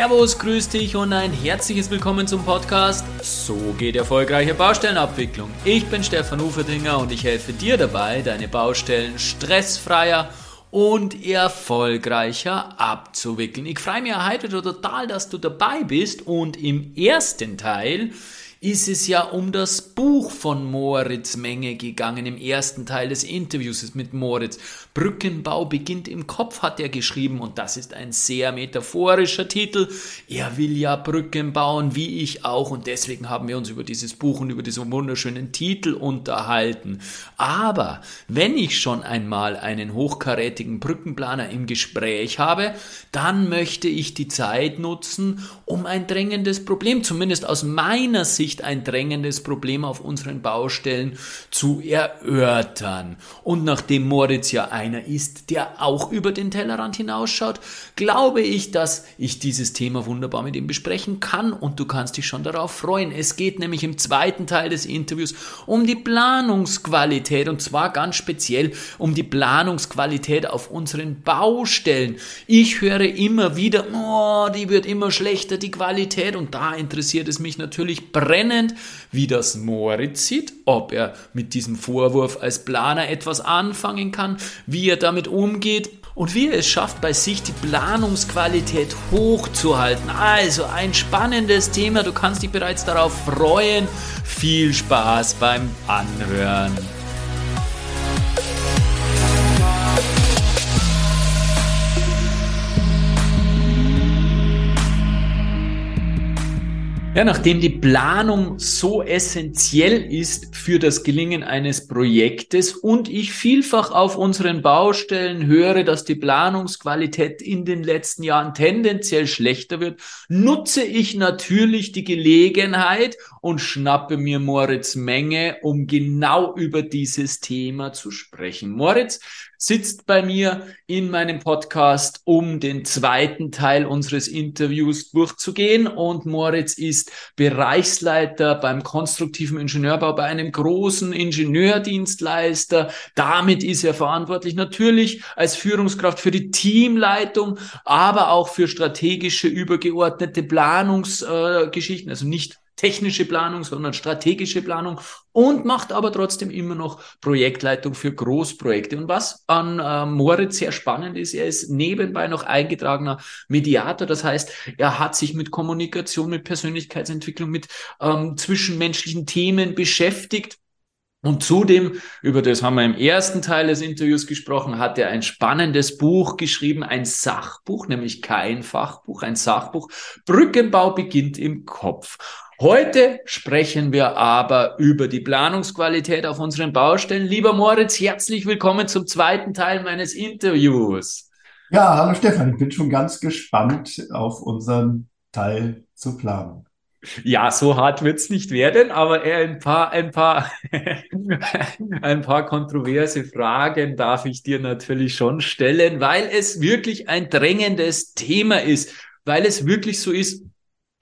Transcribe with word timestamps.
Servus, 0.00 0.38
grüß 0.38 0.70
dich 0.70 0.96
und 0.96 1.12
ein 1.12 1.30
herzliches 1.30 1.90
Willkommen 1.90 2.26
zum 2.26 2.42
Podcast 2.42 3.04
So 3.20 3.74
geht 3.76 3.96
erfolgreiche 3.96 4.54
Baustellenabwicklung. 4.54 5.50
Ich 5.62 5.84
bin 5.88 6.02
Stefan 6.02 6.40
Uferdinger 6.40 6.98
und 6.98 7.12
ich 7.12 7.22
helfe 7.22 7.52
dir 7.52 7.76
dabei, 7.76 8.22
deine 8.22 8.48
Baustellen 8.48 9.18
stressfreier 9.18 10.30
und 10.70 11.26
erfolgreicher 11.26 12.80
abzuwickeln. 12.80 13.66
Ich 13.66 13.78
freue 13.78 14.00
mich 14.00 14.16
heute 14.16 14.48
total, 14.48 15.06
dass 15.06 15.28
du 15.28 15.36
dabei 15.36 15.84
bist 15.84 16.26
und 16.26 16.56
im 16.56 16.96
ersten 16.96 17.58
Teil 17.58 18.12
ist 18.62 18.88
es 18.88 19.06
ja 19.06 19.22
um 19.22 19.52
das 19.52 19.80
Buch 19.80 20.30
von 20.30 20.70
Moritz 20.70 21.38
Menge 21.38 21.76
gegangen 21.76 22.26
im 22.26 22.36
ersten 22.36 22.84
Teil 22.84 23.08
des 23.08 23.24
Interviews 23.24 23.94
mit 23.94 24.12
Moritz. 24.12 24.58
Brückenbau 24.92 25.64
beginnt 25.64 26.08
im 26.08 26.26
Kopf, 26.26 26.60
hat 26.60 26.78
er 26.78 26.90
geschrieben 26.90 27.40
und 27.40 27.56
das 27.56 27.78
ist 27.78 27.94
ein 27.94 28.12
sehr 28.12 28.52
metaphorischer 28.52 29.48
Titel. 29.48 29.88
Er 30.28 30.58
will 30.58 30.76
ja 30.76 30.96
Brücken 30.96 31.54
bauen, 31.54 31.94
wie 31.94 32.18
ich 32.18 32.44
auch 32.44 32.70
und 32.70 32.86
deswegen 32.86 33.30
haben 33.30 33.48
wir 33.48 33.56
uns 33.56 33.70
über 33.70 33.82
dieses 33.82 34.12
Buch 34.12 34.40
und 34.40 34.50
über 34.50 34.62
diesen 34.62 34.92
wunderschönen 34.92 35.52
Titel 35.52 35.94
unterhalten. 35.94 36.98
Aber 37.38 38.02
wenn 38.28 38.58
ich 38.58 38.78
schon 38.78 39.02
einmal 39.02 39.56
einen 39.56 39.94
hochkarätigen 39.94 40.80
Brückenplaner 40.80 41.48
im 41.48 41.64
Gespräch 41.64 42.38
habe, 42.38 42.74
dann 43.10 43.48
möchte 43.48 43.88
ich 43.88 44.12
die 44.12 44.28
Zeit 44.28 44.78
nutzen, 44.78 45.48
um 45.64 45.86
ein 45.86 46.06
drängendes 46.06 46.62
Problem, 46.66 47.02
zumindest 47.04 47.46
aus 47.46 47.62
meiner 47.62 48.26
Sicht, 48.26 48.49
Sicht 48.50 48.64
ein 48.64 48.82
drängendes 48.82 49.44
Problem 49.44 49.84
auf 49.84 50.00
unseren 50.00 50.42
Baustellen 50.42 51.16
zu 51.52 51.80
erörtern. 51.80 53.16
Und 53.44 53.62
nachdem 53.62 54.08
Moritz 54.08 54.50
ja 54.50 54.68
einer 54.72 55.04
ist, 55.04 55.50
der 55.50 55.80
auch 55.80 56.10
über 56.10 56.32
den 56.32 56.50
Tellerrand 56.50 56.96
hinausschaut, 56.96 57.60
glaube 57.94 58.40
ich, 58.40 58.72
dass 58.72 59.04
ich 59.18 59.38
dieses 59.38 59.72
Thema 59.72 60.04
wunderbar 60.04 60.42
mit 60.42 60.56
ihm 60.56 60.66
besprechen 60.66 61.20
kann 61.20 61.52
und 61.52 61.78
du 61.78 61.84
kannst 61.84 62.16
dich 62.16 62.26
schon 62.26 62.42
darauf 62.42 62.72
freuen. 62.72 63.12
Es 63.12 63.36
geht 63.36 63.60
nämlich 63.60 63.84
im 63.84 63.98
zweiten 63.98 64.48
Teil 64.48 64.68
des 64.68 64.84
Interviews 64.84 65.34
um 65.66 65.86
die 65.86 65.94
Planungsqualität 65.94 67.48
und 67.48 67.62
zwar 67.62 67.92
ganz 67.92 68.16
speziell 68.16 68.72
um 68.98 69.14
die 69.14 69.22
Planungsqualität 69.22 70.50
auf 70.50 70.72
unseren 70.72 71.22
Baustellen. 71.22 72.16
Ich 72.48 72.80
höre 72.80 73.02
immer 73.02 73.54
wieder, 73.54 73.86
oh, 73.94 74.48
die 74.52 74.68
wird 74.68 74.86
immer 74.86 75.12
schlechter, 75.12 75.56
die 75.56 75.70
Qualität 75.70 76.34
und 76.34 76.52
da 76.52 76.74
interessiert 76.74 77.28
es 77.28 77.38
mich 77.38 77.56
natürlich 77.56 78.10
brennend 78.10 78.39
brennend, 78.40 78.74
wie 79.12 79.26
das 79.26 79.56
Moritz 79.56 80.26
sieht, 80.26 80.52
ob 80.64 80.92
er 80.92 81.14
mit 81.32 81.54
diesem 81.54 81.76
Vorwurf 81.76 82.38
als 82.40 82.64
Planer 82.64 83.08
etwas 83.08 83.40
anfangen 83.40 84.12
kann, 84.12 84.38
wie 84.66 84.88
er 84.88 84.96
damit 84.96 85.28
umgeht 85.28 85.90
und 86.14 86.34
wie 86.34 86.48
er 86.48 86.58
es 86.58 86.66
schafft, 86.66 87.00
bei 87.00 87.12
sich 87.12 87.42
die 87.42 87.52
Planungsqualität 87.52 88.94
hochzuhalten. 89.10 90.10
Also 90.10 90.64
ein 90.64 90.94
spannendes 90.94 91.70
Thema, 91.70 92.02
du 92.02 92.12
kannst 92.12 92.42
dich 92.42 92.50
bereits 92.50 92.84
darauf 92.84 93.12
freuen. 93.24 93.86
Viel 94.24 94.72
Spaß 94.72 95.34
beim 95.34 95.70
Anhören. 95.86 96.76
Ja, 107.12 107.24
nachdem 107.24 107.60
die 107.60 107.70
Planung 107.70 108.60
so 108.60 109.02
essentiell 109.02 110.12
ist 110.12 110.54
für 110.54 110.78
das 110.78 111.02
Gelingen 111.02 111.42
eines 111.42 111.88
Projektes 111.88 112.72
und 112.72 113.08
ich 113.08 113.32
vielfach 113.32 113.90
auf 113.90 114.16
unseren 114.16 114.62
Baustellen 114.62 115.44
höre, 115.44 115.82
dass 115.82 116.04
die 116.04 116.14
Planungsqualität 116.14 117.42
in 117.42 117.64
den 117.64 117.82
letzten 117.82 118.22
Jahren 118.22 118.54
tendenziell 118.54 119.26
schlechter 119.26 119.80
wird, 119.80 120.00
nutze 120.28 120.84
ich 120.84 121.16
natürlich 121.16 121.90
die 121.90 122.04
Gelegenheit 122.04 123.16
und 123.40 123.58
schnappe 123.58 124.16
mir 124.16 124.38
Moritz 124.38 124.94
Menge, 124.94 125.56
um 125.62 125.88
genau 125.88 126.54
über 126.54 126.82
dieses 126.82 127.40
Thema 127.40 127.92
zu 127.92 128.12
sprechen. 128.12 128.70
Moritz, 128.70 129.18
sitzt 129.62 130.06
bei 130.06 130.22
mir 130.22 130.66
in 130.86 131.10
meinem 131.10 131.38
Podcast, 131.38 132.22
um 132.24 132.60
den 132.60 132.86
zweiten 132.86 133.52
Teil 133.52 133.84
unseres 133.84 134.26
Interviews 134.26 135.10
durchzugehen. 135.10 135.86
Und 135.86 136.24
Moritz 136.24 136.78
ist 136.78 137.09
Bereichsleiter 137.36 138.54
beim 138.54 138.82
konstruktiven 138.82 139.58
Ingenieurbau 139.58 140.14
bei 140.14 140.24
einem 140.24 140.52
großen 140.52 141.12
Ingenieurdienstleister. 141.12 142.90
Damit 143.14 143.62
ist 143.62 143.84
er 143.84 143.94
verantwortlich 143.94 144.54
natürlich 144.54 145.22
als 145.36 145.56
Führungskraft 145.56 146.20
für 146.20 146.30
die 146.30 146.50
Teamleitung, 146.50 147.58
aber 147.84 148.30
auch 148.30 148.48
für 148.48 148.68
strategische 148.68 149.48
übergeordnete 149.48 150.42
Planungsgeschichten, 150.42 152.08
äh, 152.08 152.12
also 152.12 152.26
nicht 152.26 152.60
technische 152.80 153.26
Planung, 153.26 153.62
sondern 153.62 153.92
strategische 153.92 154.62
Planung 154.62 155.00
und 155.32 155.66
macht 155.66 155.92
aber 155.92 156.10
trotzdem 156.10 156.50
immer 156.50 156.74
noch 156.74 157.02
Projektleitung 157.20 157.92
für 157.92 158.10
Großprojekte. 158.10 158.96
Und 158.96 159.06
was 159.06 159.44
an 159.48 159.78
äh, 159.78 160.06
Moritz 160.06 160.56
sehr 160.56 160.72
spannend 160.72 161.18
ist, 161.18 161.34
er 161.34 161.44
ist 161.44 161.68
nebenbei 161.68 162.26
noch 162.26 162.42
eingetragener 162.42 163.18
Mediator. 163.48 164.06
Das 164.06 164.24
heißt, 164.24 164.50
er 164.78 164.98
hat 164.98 165.14
sich 165.14 165.34
mit 165.34 165.50
Kommunikation, 165.50 166.30
mit 166.30 166.44
Persönlichkeitsentwicklung, 166.44 167.50
mit 167.50 167.68
ähm, 168.00 168.38
zwischenmenschlichen 168.38 169.26
Themen 169.26 169.74
beschäftigt. 169.74 170.56
Und 171.22 171.42
zudem, 171.42 172.00
über 172.22 172.40
das 172.40 172.62
haben 172.62 172.76
wir 172.76 172.84
im 172.86 172.94
ersten 172.94 173.42
Teil 173.42 173.66
des 173.66 173.82
Interviews 173.82 174.26
gesprochen, 174.26 174.78
hat 174.78 174.96
er 174.96 175.10
ein 175.10 175.20
spannendes 175.20 175.98
Buch 175.98 176.38
geschrieben, 176.38 176.82
ein 176.82 177.04
Sachbuch, 177.04 177.88
nämlich 177.88 178.22
kein 178.22 178.62
Fachbuch, 178.62 179.22
ein 179.22 179.36
Sachbuch. 179.36 179.90
Brückenbau 180.24 180.94
beginnt 180.94 181.36
im 181.36 181.66
Kopf. 181.66 182.16
Heute 182.60 183.20
sprechen 183.24 183.90
wir 183.90 184.18
aber 184.18 184.76
über 184.78 185.08
die 185.08 185.20
Planungsqualität 185.20 186.26
auf 186.26 186.38
unseren 186.38 186.74
Baustellen. 186.74 187.26
Lieber 187.26 187.54
Moritz, 187.54 187.98
herzlich 187.98 188.44
willkommen 188.44 188.86
zum 188.86 189.06
zweiten 189.06 189.54
Teil 189.54 189.82
meines 189.82 190.12
Interviews. 190.12 191.30
Ja, 191.70 191.96
hallo 191.96 192.14
Stefan, 192.14 192.50
ich 192.50 192.58
bin 192.58 192.70
schon 192.70 192.90
ganz 192.90 193.18
gespannt 193.18 194.06
auf 194.12 194.42
unseren 194.42 195.08
Teil 195.32 195.84
zur 195.94 196.18
Planung. 196.18 196.66
Ja, 197.24 197.50
so 197.50 197.76
hart 197.76 198.02
wird's 198.02 198.28
nicht 198.28 198.50
werden, 198.50 198.90
aber 198.90 199.22
ein 199.22 199.58
paar, 199.58 199.92
ein 199.92 200.10
paar, 200.10 200.52
ein 202.02 202.20
paar 202.20 202.44
kontroverse 202.44 203.24
Fragen 203.24 203.96
darf 203.96 204.26
ich 204.26 204.42
dir 204.42 204.60
natürlich 204.60 205.14
schon 205.14 205.40
stellen, 205.40 206.00
weil 206.00 206.28
es 206.30 206.60
wirklich 206.60 207.08
ein 207.08 207.30
drängendes 207.30 208.12
Thema 208.12 208.60
ist, 208.62 208.92
weil 209.24 209.46
es 209.46 209.64
wirklich 209.64 209.98
so 209.98 210.12
ist, 210.12 210.44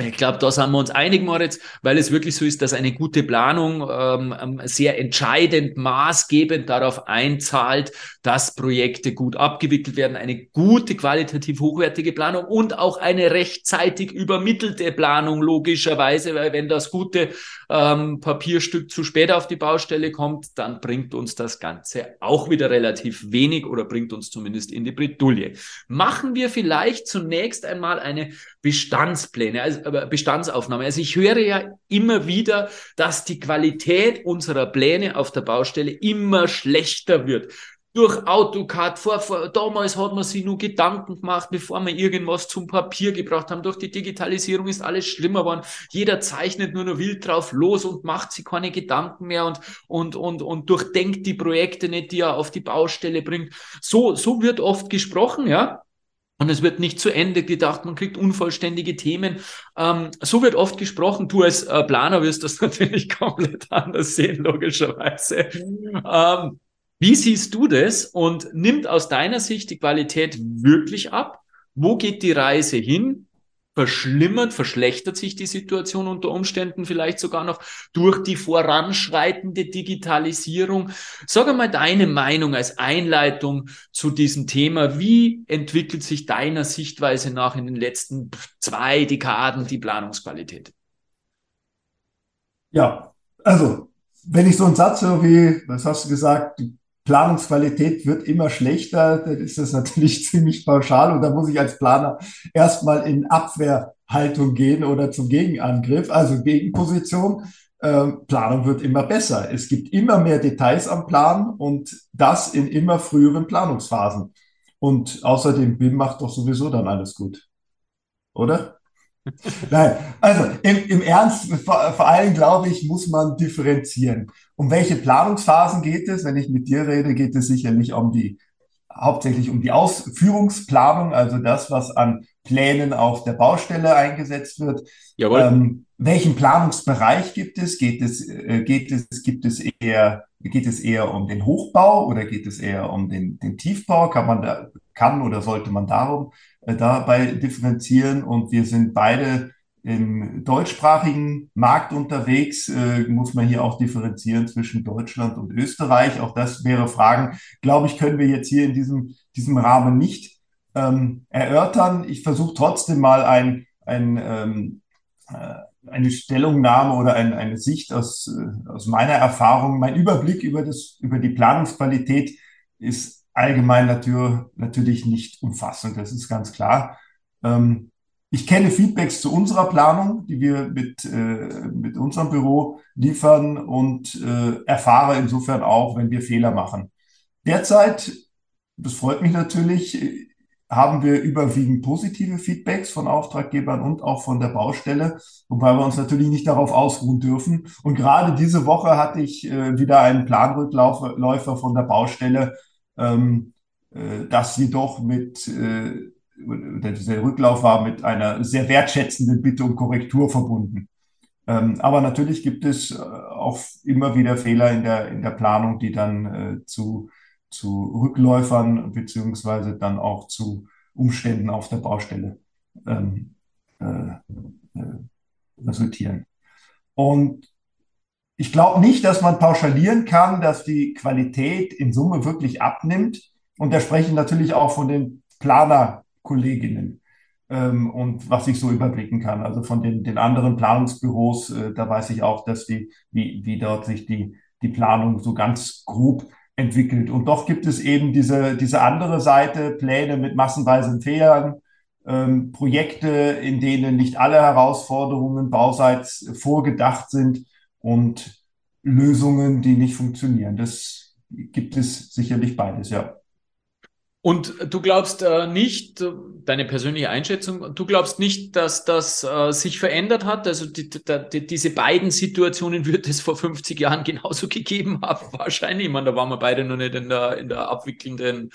ich 0.01 0.17
glaube, 0.17 0.39
da 0.39 0.49
sind 0.53 0.71
wir 0.71 0.79
uns 0.79 0.91
einig, 0.91 1.25
Moritz, 1.25 1.59
weil 1.83 1.99
es 1.99 2.13
wirklich 2.13 2.37
so 2.37 2.45
ist, 2.45 2.63
dass 2.63 2.73
eine 2.73 2.93
gute 2.93 3.25
Planung 3.25 3.89
ähm, 3.91 4.33
ähm, 4.41 4.61
sehr 4.65 4.97
entscheidend, 4.97 5.77
maßgebend 5.77 6.69
darauf 6.69 7.09
einzahlt, 7.09 7.91
dass 8.23 8.55
Projekte 8.55 9.13
gut 9.13 9.35
abgewickelt 9.35 9.97
werden, 9.97 10.17
eine 10.17 10.47
gute, 10.47 10.95
qualitativ 10.95 11.59
hochwertige 11.59 12.13
Planung 12.13 12.45
und 12.45 12.79
auch 12.79 12.99
eine 12.99 13.33
rechtzeitig 13.33 14.13
übermittelte 14.13 14.93
Planung, 14.93 15.43
logischerweise, 15.43 16.33
weil 16.37 16.53
wenn 16.53 16.69
das 16.69 16.93
gute 16.93 17.31
ähm, 17.69 18.21
Papierstück 18.21 18.93
zu 18.93 19.03
spät 19.03 19.33
auf 19.33 19.49
die 19.49 19.57
Baustelle 19.57 20.13
kommt, 20.13 20.59
dann 20.59 20.81
bringt 20.81 21.13
uns 21.13 21.35
das 21.35 21.59
Ganze 21.59 22.15
auch 22.21 22.49
wieder 22.51 22.71
relativ 22.71 23.33
wenig 23.33 23.67
oder 23.67 23.85
bringt 23.85 24.13
uns 24.13 24.31
zumindest 24.31 24.71
in 24.71 24.85
die 24.85 24.93
Bredouille. 24.93 25.55
Machen 25.89 26.37
wir 26.37 26.51
vielleicht 26.51 27.09
zunächst 27.09 27.67
einmal 27.67 27.99
eine 27.99 28.31
Bestandspläne, 28.61 29.63
also 29.63 29.81
Bestandsaufnahme. 30.09 30.85
Also 30.85 31.01
ich 31.01 31.15
höre 31.17 31.39
ja 31.39 31.65
immer 31.89 32.27
wieder, 32.27 32.71
dass 32.97 33.25
die 33.25 33.39
Qualität 33.39 34.25
unserer 34.25 34.67
Pläne 34.67 35.17
auf 35.17 35.31
der 35.31 35.43
Baustelle 35.43 35.91
immer 35.91 36.49
schlechter 36.49 37.27
wird 37.27 37.53
durch 37.99 38.27
AutoCAD. 38.29 38.97
Vor, 38.99 39.19
vor, 39.19 39.49
damals 39.49 39.97
hat 39.97 40.15
man 40.15 40.23
sich 40.23 40.45
nur 40.45 40.57
Gedanken 40.57 41.21
gemacht, 41.21 41.49
bevor 41.51 41.85
wir 41.85 41.97
irgendwas 41.97 42.47
zum 42.47 42.69
Papier 42.69 43.11
gebracht 43.13 43.51
haben. 43.51 43.63
Durch 43.63 43.77
die 43.77 43.91
Digitalisierung 43.91 44.69
ist 44.69 44.83
alles 44.83 45.07
schlimmer 45.07 45.41
geworden. 45.41 45.63
Jeder 45.91 46.21
zeichnet 46.21 46.75
nur 46.75 46.85
noch 46.85 46.99
wild 46.99 47.27
drauf 47.27 47.51
los 47.53 47.85
und 47.85 48.05
macht 48.05 48.31
sich 48.31 48.45
keine 48.45 48.71
Gedanken 48.71 49.27
mehr 49.27 49.47
und, 49.47 49.61
und, 49.89 50.17
und, 50.17 50.43
und 50.43 50.71
durchdenkt 50.71 51.27
die 51.27 51.35
Projekte 51.35 51.89
nicht, 51.89 52.13
die 52.13 52.21
er 52.21 52.37
auf 52.37 52.51
die 52.51 52.61
Baustelle 52.61 53.23
bringt. 53.23 53.53
So, 53.81 54.15
so 54.15 54.43
wird 54.43 54.61
oft 54.61 54.91
gesprochen, 54.91 55.49
ja. 55.49 55.83
Und 56.41 56.51
es 56.51 56.63
wird 56.63 56.79
nicht 56.79 57.01
zu 57.01 57.11
Ende 57.11 57.43
gedacht, 57.43 57.85
man 57.85 57.97
kriegt 57.97 58.17
unvollständige 58.17 58.95
Themen. 58.95 59.39
Ähm, 59.77 60.11
so 60.21 60.41
wird 60.43 60.55
oft 60.55 60.79
gesprochen. 60.79 61.29
Du 61.29 61.43
als 61.43 61.65
äh, 61.65 61.83
Planer 61.85 62.23
wirst 62.23 62.45
das 62.45 62.61
natürlich 62.61 63.09
komplett 63.09 63.67
anders 63.71 64.15
sehen, 64.17 64.45
logischerweise. 64.45 65.49
Ähm, 65.53 66.61
wie 67.01 67.15
siehst 67.15 67.55
du 67.55 67.69
das 67.69 68.07
und 68.07 68.49
nimmt 68.55 68.87
aus 68.87 69.09
deiner 69.09 69.41
Sicht 69.41 69.71
die 69.71 69.79
Qualität 69.79 70.39
wirklich 70.41 71.13
ab? 71.13 71.41
Wo 71.75 71.97
geht 71.97 72.23
die 72.23 72.33
Reise 72.33 72.77
hin? 72.77 73.28
Verschlimmert, 73.79 74.53
verschlechtert 74.53 75.17
sich 75.17 75.37
die 75.37 75.47
Situation 75.47 76.09
unter 76.09 76.31
Umständen 76.31 76.85
vielleicht 76.85 77.21
sogar 77.21 77.45
noch 77.45 77.63
durch 77.93 78.25
die 78.25 78.35
voranschreitende 78.35 79.67
Digitalisierung. 79.67 80.91
Sag 81.29 81.47
einmal 81.47 81.71
deine 81.71 82.09
Meinung 82.09 82.57
als 82.57 82.77
Einleitung 82.79 83.69
zu 83.93 84.11
diesem 84.11 84.49
Thema. 84.49 84.99
Wie 84.99 85.45
entwickelt 85.47 86.03
sich 86.03 86.27
deiner 86.27 86.65
Sichtweise 86.65 87.33
nach 87.33 87.55
in 87.55 87.67
den 87.67 87.77
letzten 87.77 88.33
zwei 88.59 89.05
Dekaden 89.05 89.69
die 89.69 89.79
Planungsqualität? 89.79 90.73
Ja, 92.73 93.15
also 93.45 93.93
wenn 94.25 94.49
ich 94.49 94.57
so 94.57 94.65
einen 94.65 94.75
Satz 94.75 95.03
höre 95.03 95.23
wie, 95.23 95.63
was 95.69 95.85
hast 95.85 96.05
du 96.05 96.09
gesagt, 96.09 96.59
die 96.59 96.77
Planungsqualität 97.09 98.05
wird 98.05 98.25
immer 98.25 98.51
schlechter, 98.51 99.17
dann 99.17 99.39
ist 99.39 99.57
das 99.57 99.73
natürlich 99.73 100.25
ziemlich 100.31 100.67
pauschal 100.67 101.11
und 101.13 101.23
da 101.23 101.31
muss 101.31 101.49
ich 101.49 101.59
als 101.59 101.79
Planer 101.79 102.19
erstmal 102.53 103.09
in 103.09 103.25
Abwehrhaltung 103.31 104.55
gehen 104.55 104.85
oder 104.85 105.11
zum 105.11 105.31
Gegenangriff, 105.31 106.11
also 106.11 106.43
Gegenposition. 106.43 107.45
Ähm, 107.81 108.27
Planung 108.27 108.67
wird 108.67 108.83
immer 108.83 109.05
besser. 109.05 109.51
Es 109.51 109.69
gibt 109.69 109.93
immer 109.93 110.19
mehr 110.19 110.39
Details 110.39 110.87
am 110.87 111.07
Plan 111.07 111.55
und 111.57 111.97
das 112.13 112.53
in 112.53 112.69
immer 112.69 112.99
früheren 112.99 113.47
Planungsphasen. 113.47 114.35
Und 114.79 115.21
außerdem 115.23 115.79
BIM 115.79 115.95
macht 115.95 116.21
doch 116.21 116.29
sowieso 116.29 116.69
dann 116.69 116.89
alles 116.89 117.15
gut. 117.15 117.49
Oder? 118.35 118.77
Nein, 119.71 119.97
also 120.21 120.45
im, 120.63 120.77
im 120.89 121.03
Ernst, 121.03 121.51
vor, 121.65 121.93
vor 121.93 122.07
allem 122.07 122.35
glaube 122.35 122.69
ich, 122.69 122.87
muss 122.87 123.09
man 123.09 123.37
differenzieren. 123.39 124.31
Um 124.59 124.73
welche 124.73 124.97
Planungsphasen 124.97 125.83
geht 125.83 126.09
es? 126.09 126.25
Wenn 126.25 126.37
ich 126.37 126.49
mit 126.49 126.67
dir 126.67 126.89
rede, 126.89 127.15
geht 127.15 127.37
es 127.37 127.47
sicherlich 127.47 127.93
um 127.93 128.11
die, 128.11 128.39
hauptsächlich 128.93 129.51
um 129.51 129.61
die 129.61 129.71
Ausführungsplanung, 129.71 131.15
also 131.15 131.39
das, 131.39 131.71
was 131.71 131.97
an 131.97 132.25
Plänen 132.43 132.93
auf 132.93 133.23
der 133.23 133.35
Baustelle 133.35 133.95
eingesetzt 133.95 134.59
wird. 134.59 134.81
Jawohl. 135.17 135.43
Ähm, 135.43 135.87
welchen 135.97 136.35
Planungsbereich 136.35 137.35
gibt 137.35 137.57
es? 137.59 137.79
Geht 137.79 138.03
es, 138.03 138.29
äh, 138.29 138.65
geht 138.65 138.91
es, 138.91 139.23
gibt 139.23 139.45
es 139.45 139.61
eher, 139.61 140.25
geht 140.41 140.67
es 140.67 140.81
eher 140.81 141.15
um 141.15 141.29
den 141.29 141.47
Hochbau 141.47 142.09
oder 142.09 142.25
geht 142.25 142.49
es 142.49 142.59
eher 142.59 142.93
um 142.93 143.09
den, 143.09 143.39
den 143.39 143.59
Tiefbau? 143.59 144.11
Kann 144.11 144.27
man 144.27 144.43
da, 144.43 144.71
kann 144.93 145.23
oder 145.23 145.41
sollte 145.41 145.71
man 145.71 145.87
darum 145.87 146.33
äh, 146.63 146.75
dabei 146.75 147.27
differenzieren? 147.27 148.25
Und 148.25 148.51
wir 148.51 148.65
sind 148.65 148.93
beide 148.93 149.53
im 149.83 150.45
deutschsprachigen 150.45 151.51
Markt 151.55 151.93
unterwegs, 151.93 152.69
äh, 152.69 153.05
muss 153.09 153.35
man 153.35 153.47
hier 153.47 153.63
auch 153.63 153.79
differenzieren 153.79 154.49
zwischen 154.49 154.85
Deutschland 154.85 155.37
und 155.39 155.53
Österreich. 155.53 156.21
Auch 156.21 156.35
das 156.35 156.65
wäre 156.65 156.89
Fragen, 156.89 157.39
glaube 157.63 157.87
ich, 157.87 157.99
können 157.99 158.19
wir 158.19 158.27
jetzt 158.27 158.49
hier 158.49 158.65
in 158.65 158.75
diesem, 158.75 159.15
diesem 159.37 159.57
Rahmen 159.57 159.99
nicht 159.99 160.39
ähm, 160.75 161.27
erörtern. 161.31 162.05
Ich 162.09 162.23
versuche 162.23 162.55
trotzdem 162.55 163.01
mal 163.01 163.25
ein, 163.25 163.67
ein 163.87 164.21
ähm, 164.23 164.83
äh, 165.29 165.55
eine 165.91 166.11
Stellungnahme 166.11 166.95
oder 166.95 167.15
ein, 167.15 167.33
eine 167.33 167.57
Sicht 167.57 167.93
aus, 167.93 168.29
äh, 168.29 168.71
aus 168.71 168.87
meiner 168.87 169.15
Erfahrung. 169.15 169.79
Mein 169.79 169.95
Überblick 169.95 170.43
über, 170.43 170.63
das, 170.63 170.99
über 171.01 171.19
die 171.19 171.31
Planungsqualität 171.31 172.39
ist 172.79 173.25
allgemein 173.33 173.87
natur, 173.87 174.51
natürlich 174.57 175.07
nicht 175.07 175.43
umfassend, 175.43 175.97
das 175.97 176.13
ist 176.13 176.29
ganz 176.29 176.53
klar. 176.53 176.99
Ähm, 177.45 177.91
ich 178.31 178.47
kenne 178.47 178.71
Feedbacks 178.71 179.21
zu 179.21 179.33
unserer 179.33 179.69
Planung, 179.69 180.27
die 180.27 180.41
wir 180.41 180.69
mit, 180.69 181.05
äh, 181.05 181.69
mit 181.73 181.97
unserem 181.97 182.31
Büro 182.31 182.81
liefern 182.95 183.57
und 183.57 184.15
äh, 184.17 184.63
erfahre 184.67 185.17
insofern 185.19 185.63
auch, 185.63 185.97
wenn 185.97 186.11
wir 186.11 186.21
Fehler 186.21 186.51
machen. 186.51 186.91
Derzeit, 187.47 188.13
das 188.77 188.93
freut 188.93 189.23
mich 189.23 189.33
natürlich, 189.33 189.99
haben 190.71 191.03
wir 191.03 191.23
überwiegend 191.23 191.83
positive 191.83 192.37
Feedbacks 192.39 192.91
von 192.91 193.09
Auftraggebern 193.09 193.81
und 193.81 194.03
auch 194.03 194.23
von 194.23 194.39
der 194.39 194.49
Baustelle, 194.49 195.19
wobei 195.49 195.73
wir 195.73 195.85
uns 195.85 195.97
natürlich 195.97 196.29
nicht 196.29 196.47
darauf 196.47 196.73
ausruhen 196.73 197.21
dürfen. 197.21 197.69
Und 197.83 197.95
gerade 197.95 198.35
diese 198.35 198.67
Woche 198.67 198.97
hatte 198.99 199.21
ich 199.21 199.51
äh, 199.51 199.79
wieder 199.79 200.01
einen 200.01 200.27
Planrückläufer 200.27 201.57
von 201.57 201.75
der 201.75 201.85
Baustelle, 201.85 202.55
ähm, 202.99 203.55
äh, 203.91 204.27
das 204.29 204.59
jedoch 204.59 205.01
mit, 205.01 205.49
äh, 205.49 206.11
dieser 206.39 207.23
Rücklauf 207.23 207.63
war 207.63 207.83
mit 207.83 208.05
einer 208.05 208.45
sehr 208.45 208.69
wertschätzenden 208.69 209.43
Bitte 209.43 209.65
um 209.65 209.77
Korrektur 209.77 210.31
verbunden. 210.31 210.89
Ähm, 211.47 211.81
aber 211.81 212.01
natürlich 212.01 212.43
gibt 212.43 212.65
es 212.65 212.93
äh, 212.93 212.99
auch 212.99 213.59
immer 213.85 214.15
wieder 214.15 214.37
Fehler 214.37 214.71
in 214.71 214.83
der, 214.83 215.09
in 215.09 215.23
der 215.23 215.31
Planung, 215.31 215.79
die 215.79 215.93
dann 215.93 216.27
äh, 216.27 216.65
zu 216.67 217.09
zu 217.51 218.01
Rückläufern 218.03 218.93
beziehungsweise 218.93 219.77
dann 219.77 219.99
auch 219.99 220.29
zu 220.29 220.67
Umständen 220.95 221.51
auf 221.51 221.69
der 221.69 221.79
Baustelle 221.79 222.39
ähm, 222.87 223.35
äh, 223.81 223.85
äh, 223.85 224.95
resultieren. 225.65 226.27
Und 226.95 227.53
ich 228.37 228.53
glaube 228.53 228.81
nicht, 228.81 229.05
dass 229.05 229.23
man 229.23 229.39
pauschalieren 229.39 230.05
kann, 230.05 230.41
dass 230.41 230.65
die 230.65 230.95
Qualität 230.95 231.73
in 231.73 231.93
Summe 231.93 232.25
wirklich 232.25 232.63
abnimmt. 232.63 233.33
Und 233.59 233.73
da 233.73 233.81
spreche 233.81 234.09
ich 234.09 234.15
natürlich 234.15 234.55
auch 234.55 234.73
von 234.73 234.89
den 234.89 235.23
Planerkolleginnen 236.23 237.01
ähm, 237.49 237.91
und 237.91 238.29
was 238.31 238.49
ich 238.49 238.61
so 238.61 238.71
überblicken 238.71 239.21
kann. 239.21 239.43
Also 239.43 239.63
von 239.63 239.83
den, 239.83 240.05
den 240.05 240.19
anderen 240.19 240.57
Planungsbüros, 240.57 241.51
äh, 241.51 241.73
da 241.73 241.89
weiß 241.89 242.11
ich 242.11 242.23
auch, 242.23 242.45
dass 242.45 242.67
die, 242.67 242.93
wie, 243.11 243.43
wie 243.45 243.59
dort 243.59 243.87
sich 243.87 244.07
die, 244.07 244.37
die 244.63 244.69
Planung 244.69 245.19
so 245.21 245.35
ganz 245.35 245.85
grob 245.85 246.27
entwickelt. 246.57 247.11
Und 247.11 247.27
doch 247.27 247.47
gibt 247.47 247.67
es 247.67 247.81
eben 247.81 248.13
diese, 248.13 248.57
diese 248.57 248.83
andere 248.83 249.21
Seite, 249.21 249.73
Pläne 249.73 250.17
mit 250.17 250.35
massenweisen 250.35 251.01
Fehlern, 251.01 251.57
ähm, 252.07 252.53
Projekte, 252.53 253.09
in 253.09 253.61
denen 253.61 253.97
nicht 253.97 254.19
alle 254.19 254.37
Herausforderungen 254.37 255.51
bauseits 255.51 256.31
vorgedacht 256.41 257.11
sind 257.11 257.47
und 257.81 258.43
Lösungen, 258.83 259.63
die 259.63 259.77
nicht 259.77 259.95
funktionieren. 259.95 260.57
Das 260.57 261.17
gibt 261.31 261.77
es 261.77 262.13
sicherlich 262.13 262.57
beides, 262.57 262.91
ja. 262.91 263.15
Und 264.21 264.55
du 264.73 264.81
glaubst 264.81 265.23
äh, 265.23 265.47
nicht, 265.47 266.05
deine 266.45 266.65
persönliche 266.65 267.09
Einschätzung, 267.09 267.75
du 267.75 267.87
glaubst 267.87 268.19
nicht, 268.19 268.57
dass 268.57 268.85
das 268.85 269.23
äh, 269.23 269.53
sich 269.53 269.79
verändert 269.79 270.25
hat? 270.25 270.49
Also 270.49 270.67
die, 270.67 270.91
die, 270.91 271.47
diese 271.47 271.71
beiden 271.71 272.11
Situationen 272.11 272.85
wird 272.85 273.07
es 273.07 273.21
vor 273.21 273.37
50 273.37 273.79
Jahren 273.79 274.03
genauso 274.03 274.49
gegeben 274.49 275.01
haben, 275.03 275.27
wahrscheinlich. 275.39 275.87
Ich 275.87 275.93
meine, 275.93 276.07
da 276.07 276.17
waren 276.17 276.31
wir 276.31 276.37
beide 276.39 276.65
noch 276.65 276.77
nicht 276.77 276.97
in 276.97 277.09
der, 277.09 277.39
in 277.39 277.49
der 277.49 277.69
abwickelnden, 277.69 278.51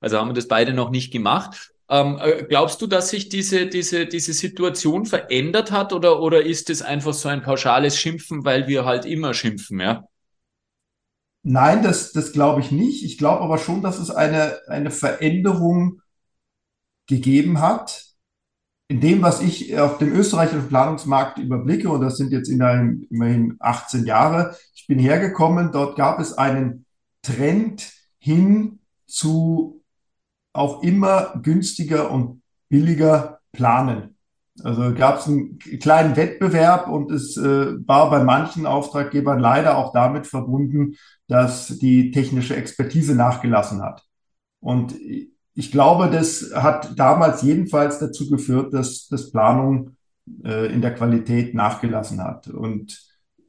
also 0.00 0.18
haben 0.18 0.28
wir 0.28 0.34
das 0.34 0.46
beide 0.46 0.72
noch 0.72 0.90
nicht 0.90 1.12
gemacht. 1.12 1.72
Ähm, 1.90 2.18
äh, 2.22 2.44
glaubst 2.44 2.80
du, 2.80 2.86
dass 2.86 3.10
sich 3.10 3.28
diese, 3.28 3.66
diese, 3.66 4.06
diese 4.06 4.32
Situation 4.32 5.04
verändert 5.04 5.72
hat 5.72 5.92
oder, 5.92 6.20
oder 6.20 6.44
ist 6.44 6.70
es 6.70 6.82
einfach 6.82 7.14
so 7.14 7.28
ein 7.28 7.42
pauschales 7.42 7.98
Schimpfen, 7.98 8.44
weil 8.44 8.68
wir 8.68 8.84
halt 8.84 9.04
immer 9.04 9.34
schimpfen, 9.34 9.80
ja? 9.80 10.04
Nein, 11.50 11.82
das, 11.82 12.12
das 12.12 12.32
glaube 12.32 12.60
ich 12.60 12.72
nicht. 12.72 13.02
Ich 13.02 13.16
glaube 13.16 13.40
aber 13.42 13.56
schon, 13.56 13.80
dass 13.80 13.98
es 13.98 14.10
eine, 14.10 14.58
eine 14.66 14.90
Veränderung 14.90 16.02
gegeben 17.06 17.60
hat. 17.60 18.04
In 18.88 19.00
dem, 19.00 19.22
was 19.22 19.40
ich 19.40 19.78
auf 19.78 19.96
dem 19.96 20.12
österreichischen 20.12 20.68
Planungsmarkt 20.68 21.38
überblicke, 21.38 21.88
und 21.88 22.02
das 22.02 22.18
sind 22.18 22.32
jetzt 22.32 22.50
immerhin, 22.50 23.06
immerhin 23.08 23.56
18 23.60 24.04
Jahre, 24.04 24.58
ich 24.74 24.86
bin 24.86 24.98
hergekommen, 24.98 25.72
dort 25.72 25.96
gab 25.96 26.20
es 26.20 26.34
einen 26.34 26.84
Trend 27.22 27.94
hin 28.18 28.80
zu 29.06 29.82
auch 30.52 30.82
immer 30.82 31.40
günstiger 31.42 32.10
und 32.10 32.42
billiger 32.68 33.40
planen. 33.52 34.17
Also 34.64 34.94
gab 34.94 35.18
es 35.18 35.26
einen 35.26 35.58
kleinen 35.58 36.16
Wettbewerb 36.16 36.88
und 36.88 37.10
es 37.10 37.36
äh, 37.36 37.76
war 37.86 38.10
bei 38.10 38.22
manchen 38.24 38.66
Auftraggebern 38.66 39.38
leider 39.38 39.76
auch 39.76 39.92
damit 39.92 40.26
verbunden, 40.26 40.96
dass 41.28 41.78
die 41.78 42.10
technische 42.10 42.56
Expertise 42.56 43.14
nachgelassen 43.14 43.82
hat. 43.82 44.02
Und 44.60 44.94
ich 45.54 45.72
glaube, 45.72 46.10
das 46.10 46.52
hat 46.54 46.98
damals 46.98 47.42
jedenfalls 47.42 47.98
dazu 47.98 48.28
geführt, 48.30 48.72
dass 48.72 49.08
das 49.08 49.30
Planung 49.30 49.96
äh, 50.44 50.72
in 50.72 50.80
der 50.80 50.94
Qualität 50.94 51.54
nachgelassen 51.54 52.22
hat. 52.22 52.48
Und 52.48 53.00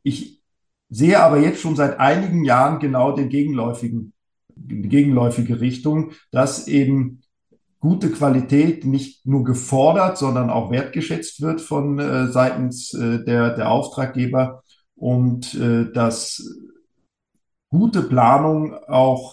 ich 0.04 0.42
sehe 0.90 1.20
aber 1.20 1.40
jetzt 1.40 1.62
schon 1.62 1.76
seit 1.76 2.00
einigen 2.00 2.44
Jahren 2.44 2.80
genau 2.80 3.12
den 3.12 3.30
gegenläufigen, 3.30 4.14
die 4.56 4.90
gegenläufige 4.90 5.62
Richtung, 5.62 6.12
dass 6.32 6.68
eben 6.68 7.22
gute 7.80 8.12
Qualität 8.12 8.86
nicht 8.86 9.26
nur 9.26 9.44
gefordert, 9.44 10.18
sondern 10.18 10.50
auch 10.50 10.72
wertgeschätzt 10.72 11.42
wird 11.42 11.62
von 11.62 12.00
äh, 12.00 12.28
seitens 12.28 12.94
äh, 12.94 13.24
der, 13.24 13.56
der 13.56 13.72
Auftraggeber 13.72 14.64
und 14.96 15.54
äh, 15.56 15.92
dass 15.92 16.44
gute 17.70 18.02
Planung 18.02 18.74
auch 18.74 19.32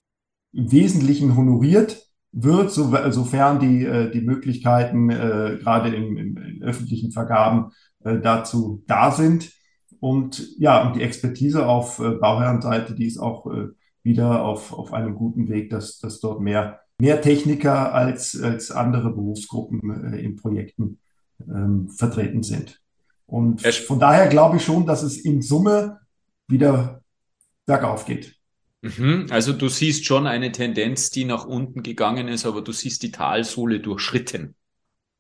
im 0.53 0.71
Wesentlichen 0.71 1.37
honoriert 1.37 2.07
wird, 2.33 2.71
so, 2.71 2.95
sofern 3.11 3.59
die, 3.59 3.85
äh, 3.85 4.11
die 4.11 4.21
Möglichkeiten 4.21 5.11
äh, 5.11 5.59
gerade 5.61 5.95
im, 5.95 6.17
im, 6.17 6.37
in 6.37 6.63
öffentlichen 6.63 7.11
Vergaben 7.11 7.73
äh, 8.05 8.19
dazu 8.21 8.85
da 8.87 9.11
sind. 9.11 9.53
Und 10.01 10.47
ja, 10.59 10.87
und 10.87 10.97
die 10.97 11.03
Expertise 11.03 11.67
auf 11.67 11.99
äh, 11.99 12.11
Bauherrenseite, 12.11 12.95
die 12.95 13.07
ist 13.07 13.19
auch 13.19 13.47
äh, 13.47 13.69
wieder 14.03 14.45
auf, 14.45 14.73
auf 14.73 14.93
einem 14.93 15.15
guten 15.15 15.49
Weg, 15.49 15.71
dass, 15.71 15.99
dass 15.99 16.21
dort 16.21 16.41
mehr, 16.41 16.81
mehr 16.99 17.21
Techniker 17.21 17.95
als, 17.95 18.41
als 18.41 18.71
andere 18.71 19.11
Berufsgruppen 19.11 20.15
äh, 20.15 20.19
in 20.19 20.37
Projekten 20.37 20.99
ähm, 21.41 21.89
vertreten 21.89 22.43
sind. 22.43 22.81
Und 23.27 23.61
von 23.61 23.99
daher 23.99 24.29
glaube 24.29 24.57
ich 24.57 24.65
schon, 24.65 24.87
dass 24.87 25.03
es 25.03 25.19
in 25.19 25.43
Summe 25.43 26.01
wieder 26.49 27.03
bergauf 27.67 28.07
geht. 28.07 28.37
Mhm. 28.83 29.27
Also 29.31 29.53
du 29.53 29.69
siehst 29.69 30.07
schon 30.07 30.27
eine 30.27 30.53
Tendenz, 30.53 31.11
die 31.11 31.25
nach 31.25 31.45
unten 31.45 31.83
gegangen 31.83 32.29
ist, 32.29 32.47
aber 32.47 32.63
du 32.63 32.73
siehst 32.73 33.03
die 33.03 33.11
Talsohle 33.11 33.81
durchschritten. 33.81 34.55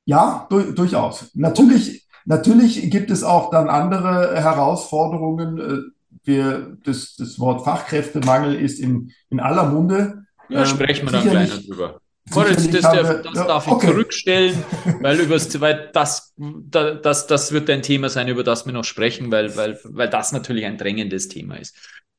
Ja, 0.04 0.46
du 0.50 0.72
durchaus. 0.72 1.30
Natürlich, 1.34 2.06
natürlich 2.24 2.90
gibt 2.90 3.10
es 3.10 3.24
auch 3.24 3.50
dann 3.50 3.68
andere 3.68 4.40
Herausforderungen. 4.40 5.58
Äh, 5.58 5.96
wir, 6.22 6.76
das, 6.84 7.16
das 7.16 7.38
Wort 7.38 7.64
Fachkräftemangel 7.64 8.54
ist 8.54 8.78
in, 8.78 9.12
in 9.30 9.40
aller 9.40 9.70
Munde. 9.70 10.25
Ja, 10.48 10.66
sprechen 10.66 11.06
wir 11.06 11.12
dann 11.12 11.28
gleich 11.28 11.66
drüber. 11.66 12.00
Moritz, 12.30 12.68
das, 12.68 12.82
darf, 12.82 13.22
das 13.22 13.34
darf 13.34 13.68
okay. 13.68 13.86
ich 13.86 13.92
zurückstellen, 13.92 14.64
weil, 15.00 15.20
übers, 15.20 15.60
weil 15.60 15.90
das, 15.92 16.34
das, 16.36 17.26
das 17.26 17.52
wird 17.52 17.70
ein 17.70 17.82
Thema 17.82 18.08
sein, 18.08 18.28
über 18.28 18.42
das 18.42 18.66
wir 18.66 18.72
noch 18.72 18.84
sprechen, 18.84 19.30
weil, 19.30 19.56
weil, 19.56 19.78
weil 19.84 20.08
das 20.08 20.32
natürlich 20.32 20.64
ein 20.64 20.76
drängendes 20.76 21.28
Thema 21.28 21.56
ist. 21.56 21.76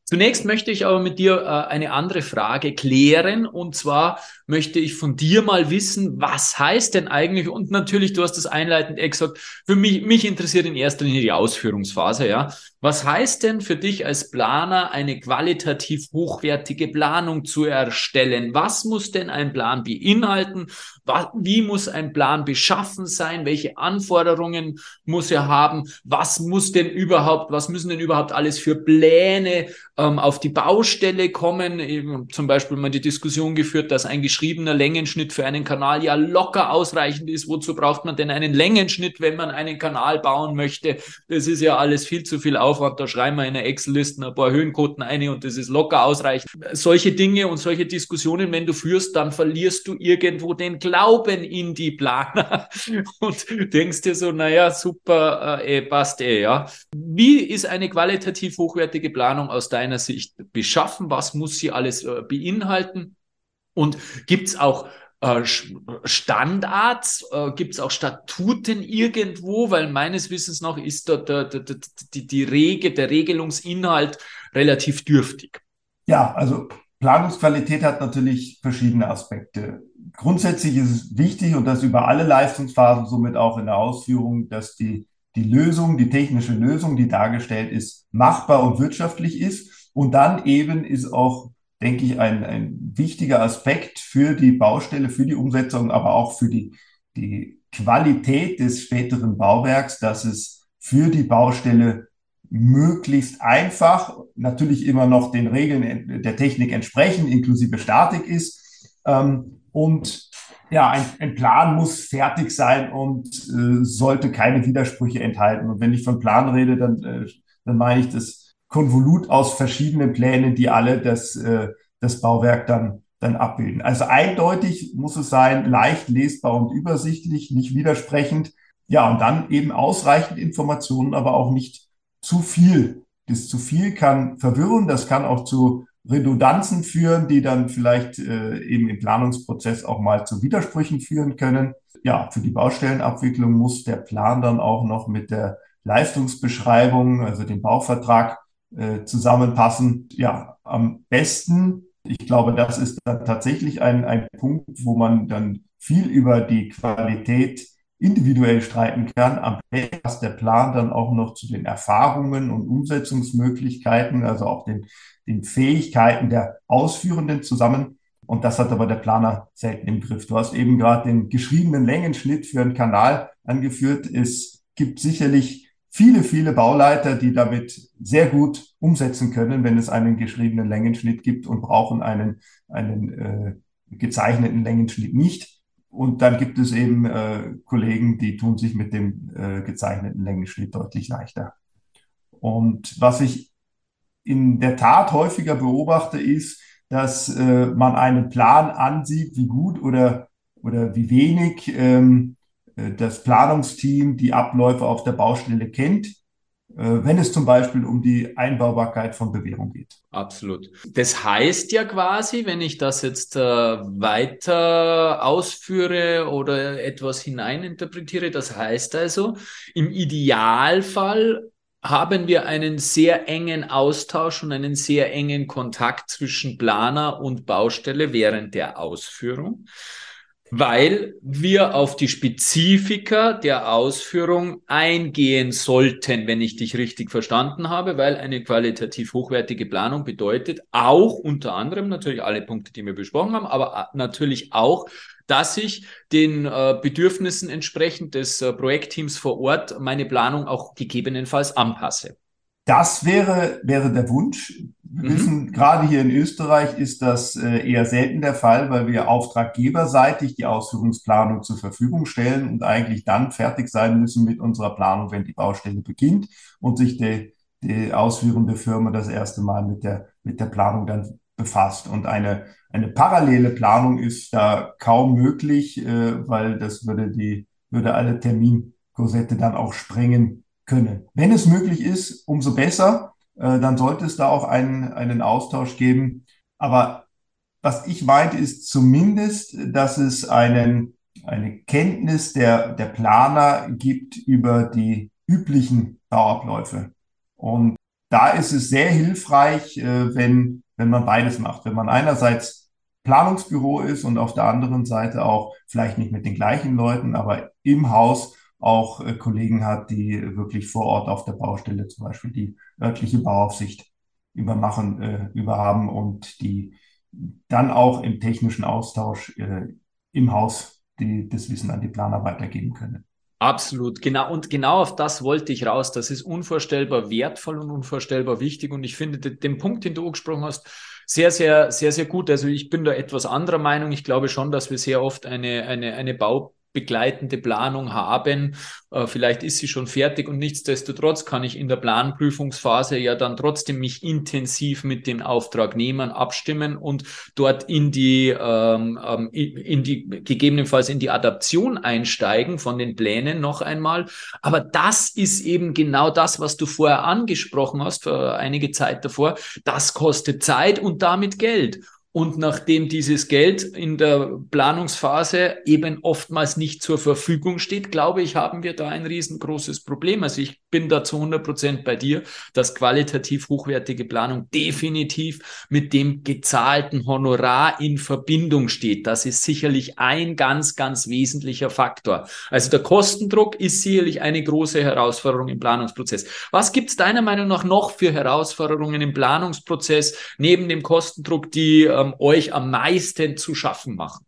Zunächst 0.09 0.45
möchte 0.45 0.71
ich 0.71 0.85
aber 0.85 1.01
mit 1.01 1.19
dir 1.19 1.41
äh, 1.41 1.69
eine 1.69 1.91
andere 1.91 2.21
Frage 2.21 2.73
klären. 2.73 3.45
Und 3.45 3.75
zwar 3.75 4.21
möchte 4.45 4.79
ich 4.79 4.95
von 4.95 5.17
dir 5.17 5.41
mal 5.41 5.69
wissen, 5.69 6.21
was 6.21 6.57
heißt 6.57 6.93
denn 6.93 7.09
eigentlich, 7.09 7.49
und 7.49 7.71
natürlich, 7.71 8.13
du 8.13 8.23
hast 8.23 8.37
das 8.37 8.45
einleitend 8.45 8.99
gesagt, 8.99 9.37
für 9.37 9.75
mich, 9.75 10.03
mich 10.03 10.23
interessiert 10.23 10.65
in 10.65 10.77
erster 10.77 11.03
Linie 11.03 11.19
die 11.19 11.33
Ausführungsphase, 11.33 12.25
ja. 12.25 12.53
Was 12.79 13.03
heißt 13.03 13.41
denn 13.41 13.61
für 13.61 13.75
dich 13.75 14.05
als 14.05 14.29
Planer 14.29 14.91
eine 14.91 15.19
qualitativ 15.19 16.09
hochwertige 16.13 16.87
Planung 16.87 17.43
zu 17.43 17.65
erstellen? 17.65 18.53
Was 18.53 18.85
muss 18.85 19.09
denn 19.09 19.31
ein 19.31 19.51
Plan 19.51 19.83
beinhalten? 19.83 20.67
Wie 21.33 21.63
muss 21.63 21.87
ein 21.87 22.13
Plan 22.13 22.45
beschaffen 22.45 23.07
sein? 23.07 23.45
Welche 23.45 23.77
Anforderungen 23.77 24.79
muss 25.05 25.31
er 25.31 25.47
haben? 25.47 25.89
Was 26.03 26.39
muss 26.39 26.71
denn 26.71 26.87
überhaupt, 26.87 27.51
was 27.51 27.67
müssen 27.69 27.89
denn 27.89 27.99
überhaupt 27.99 28.31
alles 28.31 28.59
für 28.59 28.75
Pläne 28.75 29.67
ähm, 29.97 30.19
auf 30.19 30.39
die 30.39 30.49
Baustelle 30.49 31.31
kommen? 31.31 31.79
Eben 31.79 32.29
zum 32.29 32.45
Beispiel 32.45 32.77
mal 32.77 32.91
die 32.91 33.01
Diskussion 33.01 33.55
geführt, 33.55 33.89
dass 33.89 34.05
ein 34.05 34.21
geschriebener 34.21 34.75
Längenschnitt 34.75 35.33
für 35.33 35.45
einen 35.45 35.63
Kanal 35.63 36.03
ja 36.03 36.13
locker 36.13 36.71
ausreichend 36.71 37.29
ist. 37.29 37.47
Wozu 37.47 37.73
braucht 37.73 38.05
man 38.05 38.15
denn 38.15 38.29
einen 38.29 38.53
Längenschnitt, 38.53 39.19
wenn 39.19 39.35
man 39.35 39.49
einen 39.49 39.79
Kanal 39.79 40.19
bauen 40.19 40.55
möchte? 40.55 40.97
Das 41.27 41.47
ist 41.47 41.61
ja 41.61 41.77
alles 41.77 42.05
viel 42.05 42.21
zu 42.21 42.37
viel. 42.37 42.55
Da 42.73 43.07
schreiben 43.07 43.37
wir 43.37 43.45
in 43.45 43.53
der 43.53 43.65
Excel-Liste 43.65 44.25
ein 44.25 44.35
paar 44.35 44.51
Höhenquoten 44.51 45.03
ein 45.03 45.27
und 45.29 45.43
das 45.43 45.57
ist 45.57 45.69
locker 45.69 46.03
ausreichend. 46.03 46.49
Solche 46.73 47.11
Dinge 47.11 47.47
und 47.47 47.57
solche 47.57 47.85
Diskussionen, 47.85 48.51
wenn 48.51 48.65
du 48.65 48.73
führst, 48.73 49.15
dann 49.15 49.31
verlierst 49.31 49.87
du 49.87 49.95
irgendwo 49.99 50.53
den 50.53 50.79
Glauben 50.79 51.43
in 51.43 51.73
die 51.73 51.91
Planer 51.91 52.69
und 53.19 53.45
denkst 53.73 54.01
dir 54.01 54.15
so, 54.15 54.31
naja, 54.31 54.71
super, 54.71 55.61
äh, 55.63 55.77
eh, 55.77 55.81
passt 55.81 56.21
eh, 56.21 56.41
ja. 56.41 56.67
Wie 56.95 57.39
ist 57.39 57.65
eine 57.65 57.89
qualitativ 57.89 58.57
hochwertige 58.57 59.09
Planung 59.09 59.49
aus 59.49 59.69
deiner 59.69 59.99
Sicht 59.99 60.35
beschaffen? 60.53 61.09
Was 61.09 61.33
muss 61.33 61.57
sie 61.57 61.71
alles 61.71 62.03
äh, 62.03 62.21
beinhalten? 62.21 63.15
Und 63.73 63.97
gibt 64.25 64.47
es 64.47 64.57
auch 64.57 64.87
äh, 65.21 65.41
Standards? 66.03 67.25
Äh, 67.31 67.51
Gibt 67.53 67.73
es 67.73 67.79
auch 67.79 67.91
Statuten 67.91 68.81
irgendwo? 68.81 69.71
Weil 69.71 69.91
meines 69.91 70.29
Wissens 70.29 70.61
nach 70.61 70.77
ist 70.77 71.09
da 71.09 71.17
der, 71.17 71.45
der, 71.45 71.61
der, 71.61 71.77
die, 72.13 72.27
die 72.27 72.43
Rege, 72.43 72.93
der 72.93 73.09
Regelungsinhalt 73.09 74.17
relativ 74.53 75.03
dürftig. 75.05 75.61
Ja, 76.05 76.33
also 76.33 76.69
Planungsqualität 76.99 77.83
hat 77.83 77.99
natürlich 77.99 78.59
verschiedene 78.61 79.07
Aspekte. 79.07 79.83
Grundsätzlich 80.15 80.77
ist 80.77 80.89
es 80.89 81.17
wichtig 81.17 81.55
und 81.55 81.65
das 81.65 81.83
über 81.83 82.07
alle 82.07 82.23
Leistungsphasen, 82.23 83.05
somit 83.05 83.35
auch 83.35 83.57
in 83.57 83.65
der 83.65 83.77
Ausführung, 83.77 84.49
dass 84.49 84.75
die, 84.75 85.07
die 85.35 85.43
Lösung, 85.43 85.97
die 85.97 86.09
technische 86.09 86.53
Lösung, 86.53 86.95
die 86.95 87.07
dargestellt 87.07 87.71
ist, 87.71 88.07
machbar 88.11 88.63
und 88.63 88.79
wirtschaftlich 88.79 89.39
ist. 89.39 89.91
Und 89.93 90.11
dann 90.11 90.45
eben 90.45 90.85
ist 90.85 91.11
auch 91.11 91.51
denke 91.81 92.05
ich, 92.05 92.19
ein, 92.19 92.43
ein 92.43 92.93
wichtiger 92.95 93.41
Aspekt 93.41 93.99
für 93.99 94.33
die 94.33 94.51
Baustelle, 94.51 95.09
für 95.09 95.25
die 95.25 95.35
Umsetzung, 95.35 95.91
aber 95.91 96.13
auch 96.13 96.37
für 96.37 96.49
die, 96.49 96.75
die 97.15 97.61
Qualität 97.71 98.59
des 98.59 98.83
späteren 98.83 99.37
Bauwerks, 99.37 99.99
dass 99.99 100.25
es 100.25 100.67
für 100.79 101.09
die 101.09 101.23
Baustelle 101.23 102.07
möglichst 102.49 103.41
einfach, 103.41 104.17
natürlich 104.35 104.85
immer 104.85 105.05
noch 105.05 105.31
den 105.31 105.47
Regeln 105.47 106.21
der 106.23 106.35
Technik 106.35 106.71
entsprechend, 106.71 107.29
inklusive 107.29 107.77
Statik 107.77 108.25
ist. 108.25 108.89
Ähm, 109.05 109.61
und 109.71 110.29
ja, 110.69 110.89
ein, 110.89 111.05
ein, 111.19 111.35
Plan 111.35 111.75
muss 111.75 112.01
fertig 112.01 112.51
sein 112.51 112.91
und 112.91 113.27
äh, 113.27 113.83
sollte 113.83 114.31
keine 114.31 114.65
Widersprüche 114.65 115.19
enthalten. 115.19 115.69
Und 115.69 115.79
wenn 115.79 115.93
ich 115.93 116.03
von 116.03 116.19
Plan 116.19 116.49
rede, 116.49 116.77
dann, 116.77 117.03
äh, 117.03 117.25
dann 117.65 117.77
meine 117.77 118.01
ich 118.01 118.09
das 118.09 118.46
Konvolut 118.67 119.29
aus 119.29 119.53
verschiedenen 119.53 120.13
Plänen, 120.13 120.55
die 120.55 120.69
alle 120.69 120.99
das, 120.99 121.35
äh, 121.35 121.69
das 121.99 122.21
Bauwerk 122.21 122.67
dann, 122.67 123.03
dann 123.19 123.35
abbilden. 123.35 123.81
Also 123.81 124.05
eindeutig 124.05 124.93
muss 124.95 125.15
es 125.15 125.29
sein, 125.29 125.69
leicht 125.69 126.09
lesbar 126.09 126.53
und 126.53 126.75
übersichtlich, 126.75 127.51
nicht 127.51 127.75
widersprechend. 127.75 128.53
Ja, 128.87 129.09
und 129.09 129.19
dann 129.19 129.49
eben 129.49 129.71
ausreichend 129.71 130.37
Informationen, 130.37 131.13
aber 131.13 131.33
auch 131.33 131.51
nicht 131.51 131.87
zu 132.21 132.39
viel. 132.39 133.03
Das 133.27 133.47
zu 133.47 133.57
viel 133.57 133.93
kann 133.93 134.37
verwirren, 134.37 134.87
das 134.87 135.07
kann 135.07 135.25
auch 135.25 135.43
zu 135.43 135.85
Redundanzen 136.09 136.83
führen, 136.83 137.27
die 137.27 137.41
dann 137.41 137.67
vielleicht 137.69 138.19
äh, 138.19 138.59
eben 138.59 138.87
im 138.89 138.99
Planungsprozess 138.99 139.83
auch 139.83 139.99
mal 139.99 140.25
zu 140.25 140.41
Widersprüchen 140.41 141.01
führen 141.01 141.35
können. 141.35 141.73
Ja, 142.03 142.29
für 142.31 142.39
die 142.39 142.51
Baustellenabwicklung 142.51 143.51
muss 143.51 143.83
der 143.83 143.97
Plan 143.97 144.41
dann 144.41 144.59
auch 144.59 144.85
noch 144.85 145.07
mit 145.07 145.31
der 145.31 145.57
Leistungsbeschreibung, 145.83 147.21
also 147.21 147.43
dem 147.43 147.61
Bauvertrag, 147.61 148.39
äh, 148.75 149.03
zusammenpassen. 149.05 150.09
Ja, 150.11 150.57
am 150.63 151.05
besten, 151.09 151.83
ich 152.03 152.19
glaube, 152.19 152.53
das 152.53 152.77
ist 152.77 152.99
dann 153.05 153.25
tatsächlich 153.25 153.81
ein, 153.81 154.05
ein 154.05 154.27
Punkt, 154.37 154.69
wo 154.83 154.95
man 154.95 155.27
dann 155.27 155.63
viel 155.79 156.07
über 156.07 156.41
die 156.41 156.69
Qualität 156.69 157.65
individuell 157.99 158.61
streiten 158.61 159.11
kann. 159.15 159.39
Am 159.39 159.59
besten 159.69 160.01
passt 160.01 160.21
der 160.21 160.29
Plan 160.29 160.73
dann 160.73 160.91
auch 160.91 161.13
noch 161.13 161.33
zu 161.33 161.47
den 161.47 161.65
Erfahrungen 161.65 162.51
und 162.51 162.67
Umsetzungsmöglichkeiten, 162.67 164.23
also 164.23 164.45
auch 164.45 164.65
den, 164.65 164.85
den 165.25 165.43
Fähigkeiten 165.43 166.29
der 166.29 166.59
Ausführenden 166.67 167.43
zusammen. 167.43 167.99
Und 168.25 168.43
das 168.43 168.59
hat 168.59 168.71
aber 168.71 168.87
der 168.87 168.95
Planer 168.95 169.49
selten 169.53 169.87
im 169.87 170.01
Griff. 170.01 170.27
Du 170.27 170.37
hast 170.37 170.53
eben 170.53 170.77
gerade 170.77 171.07
den 171.07 171.29
geschriebenen 171.29 171.85
Längenschnitt 171.85 172.45
für 172.45 172.61
einen 172.61 172.73
Kanal 172.73 173.31
angeführt. 173.45 174.05
Es 174.05 174.65
gibt 174.75 174.99
sicherlich 174.99 175.66
viele, 175.97 176.23
viele 176.23 176.53
Bauleiter, 176.53 177.15
die 177.15 177.33
damit 177.33 177.89
sehr 177.99 178.27
gut 178.27 178.75
umsetzen 178.79 179.31
können, 179.31 179.63
wenn 179.63 179.79
es 179.79 179.89
einen 179.89 180.15
geschriebenen 180.17 180.69
Längenschnitt 180.69 181.23
gibt 181.23 181.47
und 181.47 181.61
brauchen 181.61 182.03
einen, 182.03 182.39
einen 182.67 183.13
äh, 183.13 183.55
gezeichneten 183.89 184.63
Längenschnitt 184.63 185.15
nicht. 185.15 185.59
Und 185.89 186.21
dann 186.21 186.37
gibt 186.37 186.59
es 186.59 186.71
eben 186.71 187.05
äh, 187.05 187.55
Kollegen, 187.65 188.19
die 188.19 188.37
tun 188.37 188.59
sich 188.59 188.75
mit 188.75 188.93
dem 188.93 189.31
äh, 189.35 189.61
gezeichneten 189.61 190.23
Längenschnitt 190.23 190.75
deutlich 190.75 191.07
leichter. 191.07 191.53
Und 192.39 192.95
was 193.01 193.19
ich 193.19 193.51
in 194.23 194.59
der 194.59 194.77
Tat 194.77 195.13
häufiger 195.13 195.55
beobachte, 195.55 196.19
ist, 196.19 196.61
dass 196.89 197.35
äh, 197.35 197.65
man 197.65 197.95
einen 197.95 198.29
Plan 198.29 198.69
ansieht, 198.69 199.35
wie 199.35 199.47
gut 199.47 199.81
oder, 199.81 200.27
oder 200.61 200.95
wie 200.95 201.09
wenig 201.09 201.73
ähm, 201.75 202.35
äh, 202.35 202.36
das 202.77 203.23
Planungsteam 203.23 204.17
die 204.17 204.33
Abläufe 204.33 204.85
auf 204.85 205.03
der 205.03 205.13
Baustelle 205.13 205.69
kennt, 205.71 206.07
äh, 206.77 207.03
wenn 207.03 207.17
es 207.17 207.33
zum 207.33 207.45
Beispiel 207.45 207.85
um 207.85 208.01
die 208.03 208.37
Einbaubarkeit 208.37 209.15
von 209.15 209.31
Bewährung 209.31 209.71
geht. 209.71 209.95
Absolut. 210.11 210.69
Das 210.93 211.23
heißt 211.23 211.71
ja 211.71 211.85
quasi, 211.85 212.45
wenn 212.45 212.61
ich 212.61 212.77
das 212.77 213.01
jetzt 213.01 213.35
äh, 213.35 213.39
weiter 213.39 215.25
ausführe 215.25 216.29
oder 216.29 216.83
etwas 216.83 217.21
hineininterpretiere, 217.21 218.29
das 218.29 218.55
heißt 218.55 218.95
also, 218.95 219.37
im 219.73 219.89
Idealfall 219.89 221.49
haben 221.81 222.27
wir 222.27 222.45
einen 222.45 222.77
sehr 222.77 223.27
engen 223.27 223.63
Austausch 223.63 224.43
und 224.43 224.51
einen 224.51 224.75
sehr 224.75 225.13
engen 225.13 225.47
Kontakt 225.47 226.09
zwischen 226.09 226.57
Planer 226.57 227.21
und 227.21 227.45
Baustelle 227.45 228.13
während 228.13 228.53
der 228.53 228.77
Ausführung 228.77 229.65
weil 230.51 231.15
wir 231.21 231.75
auf 231.75 231.95
die 231.95 232.07
Spezifika 232.07 233.33
der 233.33 233.71
Ausführung 233.73 234.61
eingehen 234.67 235.51
sollten, 235.51 236.27
wenn 236.27 236.41
ich 236.41 236.55
dich 236.55 236.77
richtig 236.77 237.11
verstanden 237.11 237.69
habe, 237.69 237.97
weil 237.97 238.15
eine 238.15 238.43
qualitativ 238.43 239.13
hochwertige 239.13 239.65
Planung 239.65 240.03
bedeutet 240.03 240.61
auch 240.71 241.13
unter 241.13 241.53
anderem 241.53 241.89
natürlich 241.89 242.23
alle 242.23 242.41
Punkte, 242.41 242.71
die 242.71 242.85
wir 242.85 242.95
besprochen 242.95 243.33
haben, 243.33 243.45
aber 243.45 243.89
natürlich 243.93 244.53
auch, 244.53 244.87
dass 245.27 245.57
ich 245.57 245.85
den 246.11 246.45
äh, 246.45 246.79
Bedürfnissen 246.81 247.49
entsprechend 247.49 248.15
des 248.15 248.41
äh, 248.41 248.53
Projektteams 248.53 249.17
vor 249.17 249.39
Ort 249.39 249.79
meine 249.79 250.05
Planung 250.05 250.47
auch 250.47 250.73
gegebenenfalls 250.73 251.55
anpasse. 251.57 252.17
Das 252.67 253.05
wäre, 253.05 253.61
wäre 253.63 253.93
der 253.93 254.09
Wunsch. 254.09 254.61
Wir 254.83 255.09
mhm. 255.09 255.15
wissen, 255.15 255.51
gerade 255.53 255.87
hier 255.87 256.01
in 256.01 256.11
Österreich 256.11 256.77
ist 256.77 257.01
das 257.01 257.37
äh, 257.37 257.65
eher 257.65 257.85
selten 257.85 258.21
der 258.21 258.33
Fall, 258.33 258.69
weil 258.69 258.87
wir 258.87 259.07
auftraggeberseitig 259.07 260.35
die 260.35 260.45
Ausführungsplanung 260.45 261.43
zur 261.43 261.57
Verfügung 261.57 262.05
stellen 262.05 262.49
und 262.49 262.63
eigentlich 262.63 263.05
dann 263.05 263.31
fertig 263.31 263.69
sein 263.69 264.01
müssen 264.01 264.25
mit 264.25 264.41
unserer 264.41 264.75
Planung, 264.75 265.11
wenn 265.11 265.23
die 265.23 265.33
Baustelle 265.33 265.81
beginnt 265.81 266.27
und 266.59 266.77
sich 266.77 266.97
die, 266.97 267.33
die 267.63 267.93
ausführende 267.93 268.57
Firma 268.57 268.91
das 268.91 269.07
erste 269.07 269.41
Mal 269.41 269.65
mit 269.65 269.85
der, 269.85 270.09
mit 270.23 270.41
der 270.41 270.47
Planung 270.47 270.85
dann 270.87 271.19
befasst. 271.37 271.87
Und 271.87 272.05
eine, 272.05 272.47
eine 272.69 272.89
parallele 272.89 273.51
Planung 273.51 273.97
ist 273.97 274.33
da 274.33 274.73
kaum 274.77 275.13
möglich, 275.13 275.77
äh, 275.85 276.27
weil 276.27 276.59
das 276.59 276.85
würde 276.85 277.11
die, 277.11 277.47
würde 277.69 277.93
alle 277.93 278.19
Terminkorsette 278.19 279.37
dann 279.37 279.55
auch 279.55 279.71
sprengen 279.71 280.43
können. 280.67 281.07
Wenn 281.15 281.31
es 281.31 281.47
möglich 281.47 281.81
ist, 281.81 282.27
umso 282.27 282.53
besser. 282.53 283.15
Äh, 283.35 283.59
dann 283.59 283.77
sollte 283.77 284.05
es 284.05 284.17
da 284.17 284.27
auch 284.27 284.43
einen, 284.43 284.93
einen 284.93 285.23
Austausch 285.23 285.77
geben. 285.77 286.25
Aber 286.59 287.05
was 287.61 287.87
ich 287.87 288.03
meinte, 288.03 288.37
ist 288.37 288.69
zumindest, 288.69 289.57
dass 289.73 289.97
es 289.97 290.27
einen, 290.29 290.95
eine 291.23 291.57
Kenntnis 291.59 292.33
der, 292.33 292.73
der 292.73 292.85
Planer 292.85 293.69
gibt 293.71 294.17
über 294.17 294.63
die 294.63 295.11
üblichen 295.25 295.99
Bauabläufe. 296.09 296.91
Und 297.35 297.75
da 298.09 298.29
ist 298.29 298.51
es 298.51 298.69
sehr 298.69 298.89
hilfreich, 298.89 299.77
äh, 299.77 300.15
wenn, 300.15 300.63
wenn 300.75 300.89
man 300.89 301.05
beides 301.05 301.39
macht. 301.39 301.65
Wenn 301.65 301.73
man 301.73 301.89
einerseits 301.89 302.69
Planungsbüro 303.03 303.81
ist 303.81 304.03
und 304.03 304.17
auf 304.17 304.33
der 304.33 304.43
anderen 304.43 304.85
Seite 304.85 305.23
auch 305.23 305.55
vielleicht 305.65 305.97
nicht 305.97 306.11
mit 306.11 306.25
den 306.25 306.35
gleichen 306.35 306.75
Leuten, 306.75 307.15
aber 307.15 307.51
im 307.63 307.89
Haus 307.89 308.35
auch 308.59 309.01
äh, 309.01 309.13
Kollegen 309.13 309.65
hat, 309.65 309.91
die 309.91 310.35
wirklich 310.35 310.71
vor 310.71 310.85
Ort 310.85 311.09
auf 311.09 311.25
der 311.25 311.33
Baustelle 311.33 311.87
zum 311.87 312.05
Beispiel 312.05 312.31
die 312.31 312.55
örtliche 312.81 313.19
Bauaufsicht 313.19 313.85
übermachen, 314.33 315.01
äh, 315.01 315.29
überhaben 315.33 315.89
und 315.89 316.41
die 316.41 316.73
dann 317.47 317.71
auch 317.71 318.03
im 318.03 318.19
technischen 318.19 318.63
Austausch 318.63 319.37
äh, 319.37 319.67
im 320.11 320.31
Haus 320.31 320.83
die, 320.99 321.27
das 321.29 321.49
Wissen 321.49 321.71
an 321.71 321.81
die 321.81 321.87
Planer 321.87 322.23
weitergeben 322.23 322.73
können. 322.73 323.05
Absolut, 323.39 324.01
genau. 324.01 324.31
Und 324.31 324.49
genau 324.49 324.81
auf 324.81 324.95
das 324.95 325.21
wollte 325.21 325.53
ich 325.53 325.65
raus. 325.65 325.91
Das 325.91 326.09
ist 326.09 326.23
unvorstellbar 326.23 327.11
wertvoll 327.11 327.59
und 327.59 327.69
unvorstellbar 327.69 328.39
wichtig. 328.39 328.71
Und 328.71 328.83
ich 328.83 328.95
finde 328.95 329.19
den 329.19 329.57
Punkt, 329.59 329.85
den 329.85 329.93
du 329.93 330.05
angesprochen 330.07 330.43
hast, 330.43 330.67
sehr, 331.05 331.29
sehr, 331.29 331.71
sehr, 331.71 331.91
sehr 331.91 332.05
gut. 332.05 332.31
Also 332.31 332.47
ich 332.47 332.69
bin 332.69 332.83
da 332.83 332.93
etwas 332.93 333.27
anderer 333.27 333.59
Meinung. 333.59 333.91
Ich 333.91 334.03
glaube 334.03 334.27
schon, 334.27 334.51
dass 334.51 334.71
wir 334.71 334.79
sehr 334.79 335.03
oft 335.03 335.27
eine, 335.27 335.67
eine, 335.67 335.93
eine 335.93 336.15
Bau 336.15 336.55
begleitende 336.73 337.37
Planung 337.37 337.93
haben. 337.93 338.55
Äh, 338.91 339.07
vielleicht 339.07 339.43
ist 339.43 339.57
sie 339.57 339.67
schon 339.67 339.87
fertig 339.87 340.27
und 340.29 340.37
nichtsdestotrotz 340.37 341.25
kann 341.25 341.43
ich 341.43 341.57
in 341.57 341.67
der 341.67 341.77
Planprüfungsphase 341.77 342.97
ja 342.97 343.15
dann 343.15 343.37
trotzdem 343.37 343.79
mich 343.79 344.03
intensiv 344.03 344.83
mit 344.83 345.07
den 345.07 345.21
Auftragnehmern 345.21 346.11
abstimmen 346.11 346.77
und 346.77 347.03
dort 347.35 347.63
in 347.63 347.91
die, 347.91 348.29
ähm, 348.29 348.99
ähm 349.05 349.29
in 349.31 349.83
die, 349.83 350.07
gegebenenfalls 350.07 350.89
in 350.89 350.99
die 350.99 351.09
Adaption 351.09 351.77
einsteigen 351.77 352.59
von 352.59 352.77
den 352.77 352.95
Plänen 352.95 353.41
noch 353.41 353.61
einmal. 353.61 354.05
Aber 354.41 354.59
das 354.59 355.09
ist 355.09 355.45
eben 355.45 355.73
genau 355.73 356.09
das, 356.09 356.39
was 356.39 356.57
du 356.57 356.65
vorher 356.65 357.03
angesprochen 357.03 357.83
hast, 357.83 358.03
für 358.03 358.35
einige 358.35 358.71
Zeit 358.71 359.03
davor. 359.03 359.35
Das 359.63 359.93
kostet 359.93 360.43
Zeit 360.43 360.79
und 360.79 361.01
damit 361.01 361.39
Geld. 361.39 361.79
Und 362.17 362.39
nachdem 362.39 362.89
dieses 362.89 363.27
Geld 363.27 363.61
in 363.61 363.99
der 363.99 364.39
Planungsphase 364.49 365.57
eben 365.65 365.99
oftmals 366.01 366.57
nicht 366.57 366.81
zur 366.81 366.97
Verfügung 366.97 367.59
steht, 367.59 367.91
glaube 367.91 368.23
ich, 368.23 368.35
haben 368.35 368.63
wir 368.63 368.75
da 368.75 368.89
ein 368.89 369.05
riesengroßes 369.05 369.83
Problem. 369.83 370.23
Also 370.23 370.41
ich 370.41 370.59
bin 370.71 370.89
da 370.89 371.03
zu 371.03 371.17
100 371.17 371.43
Prozent 371.43 371.83
bei 371.83 371.95
dir, 371.95 372.23
dass 372.53 372.73
qualitativ 372.73 373.49
hochwertige 373.49 374.03
Planung 374.03 374.49
definitiv 374.49 375.67
mit 375.69 375.93
dem 375.93 376.23
gezahlten 376.23 377.05
Honorar 377.05 377.79
in 377.79 377.99
Verbindung 377.99 378.69
steht. 378.69 379.05
Das 379.05 379.27
ist 379.27 379.43
sicherlich 379.43 379.99
ein 379.99 380.35
ganz, 380.35 380.75
ganz 380.75 381.07
wesentlicher 381.07 381.69
Faktor. 381.69 382.27
Also 382.49 382.71
der 382.71 382.81
Kostendruck 382.81 383.59
ist 383.59 383.83
sicherlich 383.83 384.21
eine 384.23 384.43
große 384.43 384.83
Herausforderung 384.83 385.49
im 385.49 385.59
Planungsprozess. 385.59 386.25
Was 386.49 386.71
gibt 386.71 386.89
es 386.89 386.95
deiner 386.95 387.21
Meinung 387.21 387.47
nach 387.47 387.63
noch 387.63 387.91
für 387.91 388.11
Herausforderungen 388.11 389.01
im 389.01 389.13
Planungsprozess 389.13 390.17
neben 390.39 390.67
dem 390.67 390.81
Kostendruck, 390.81 391.51
die 391.51 391.87
ähm, 392.07 392.15
euch 392.19 392.53
am 392.53 392.71
meisten 392.71 393.37
zu 393.37 393.55
schaffen 393.55 393.95
machen? 393.95 394.25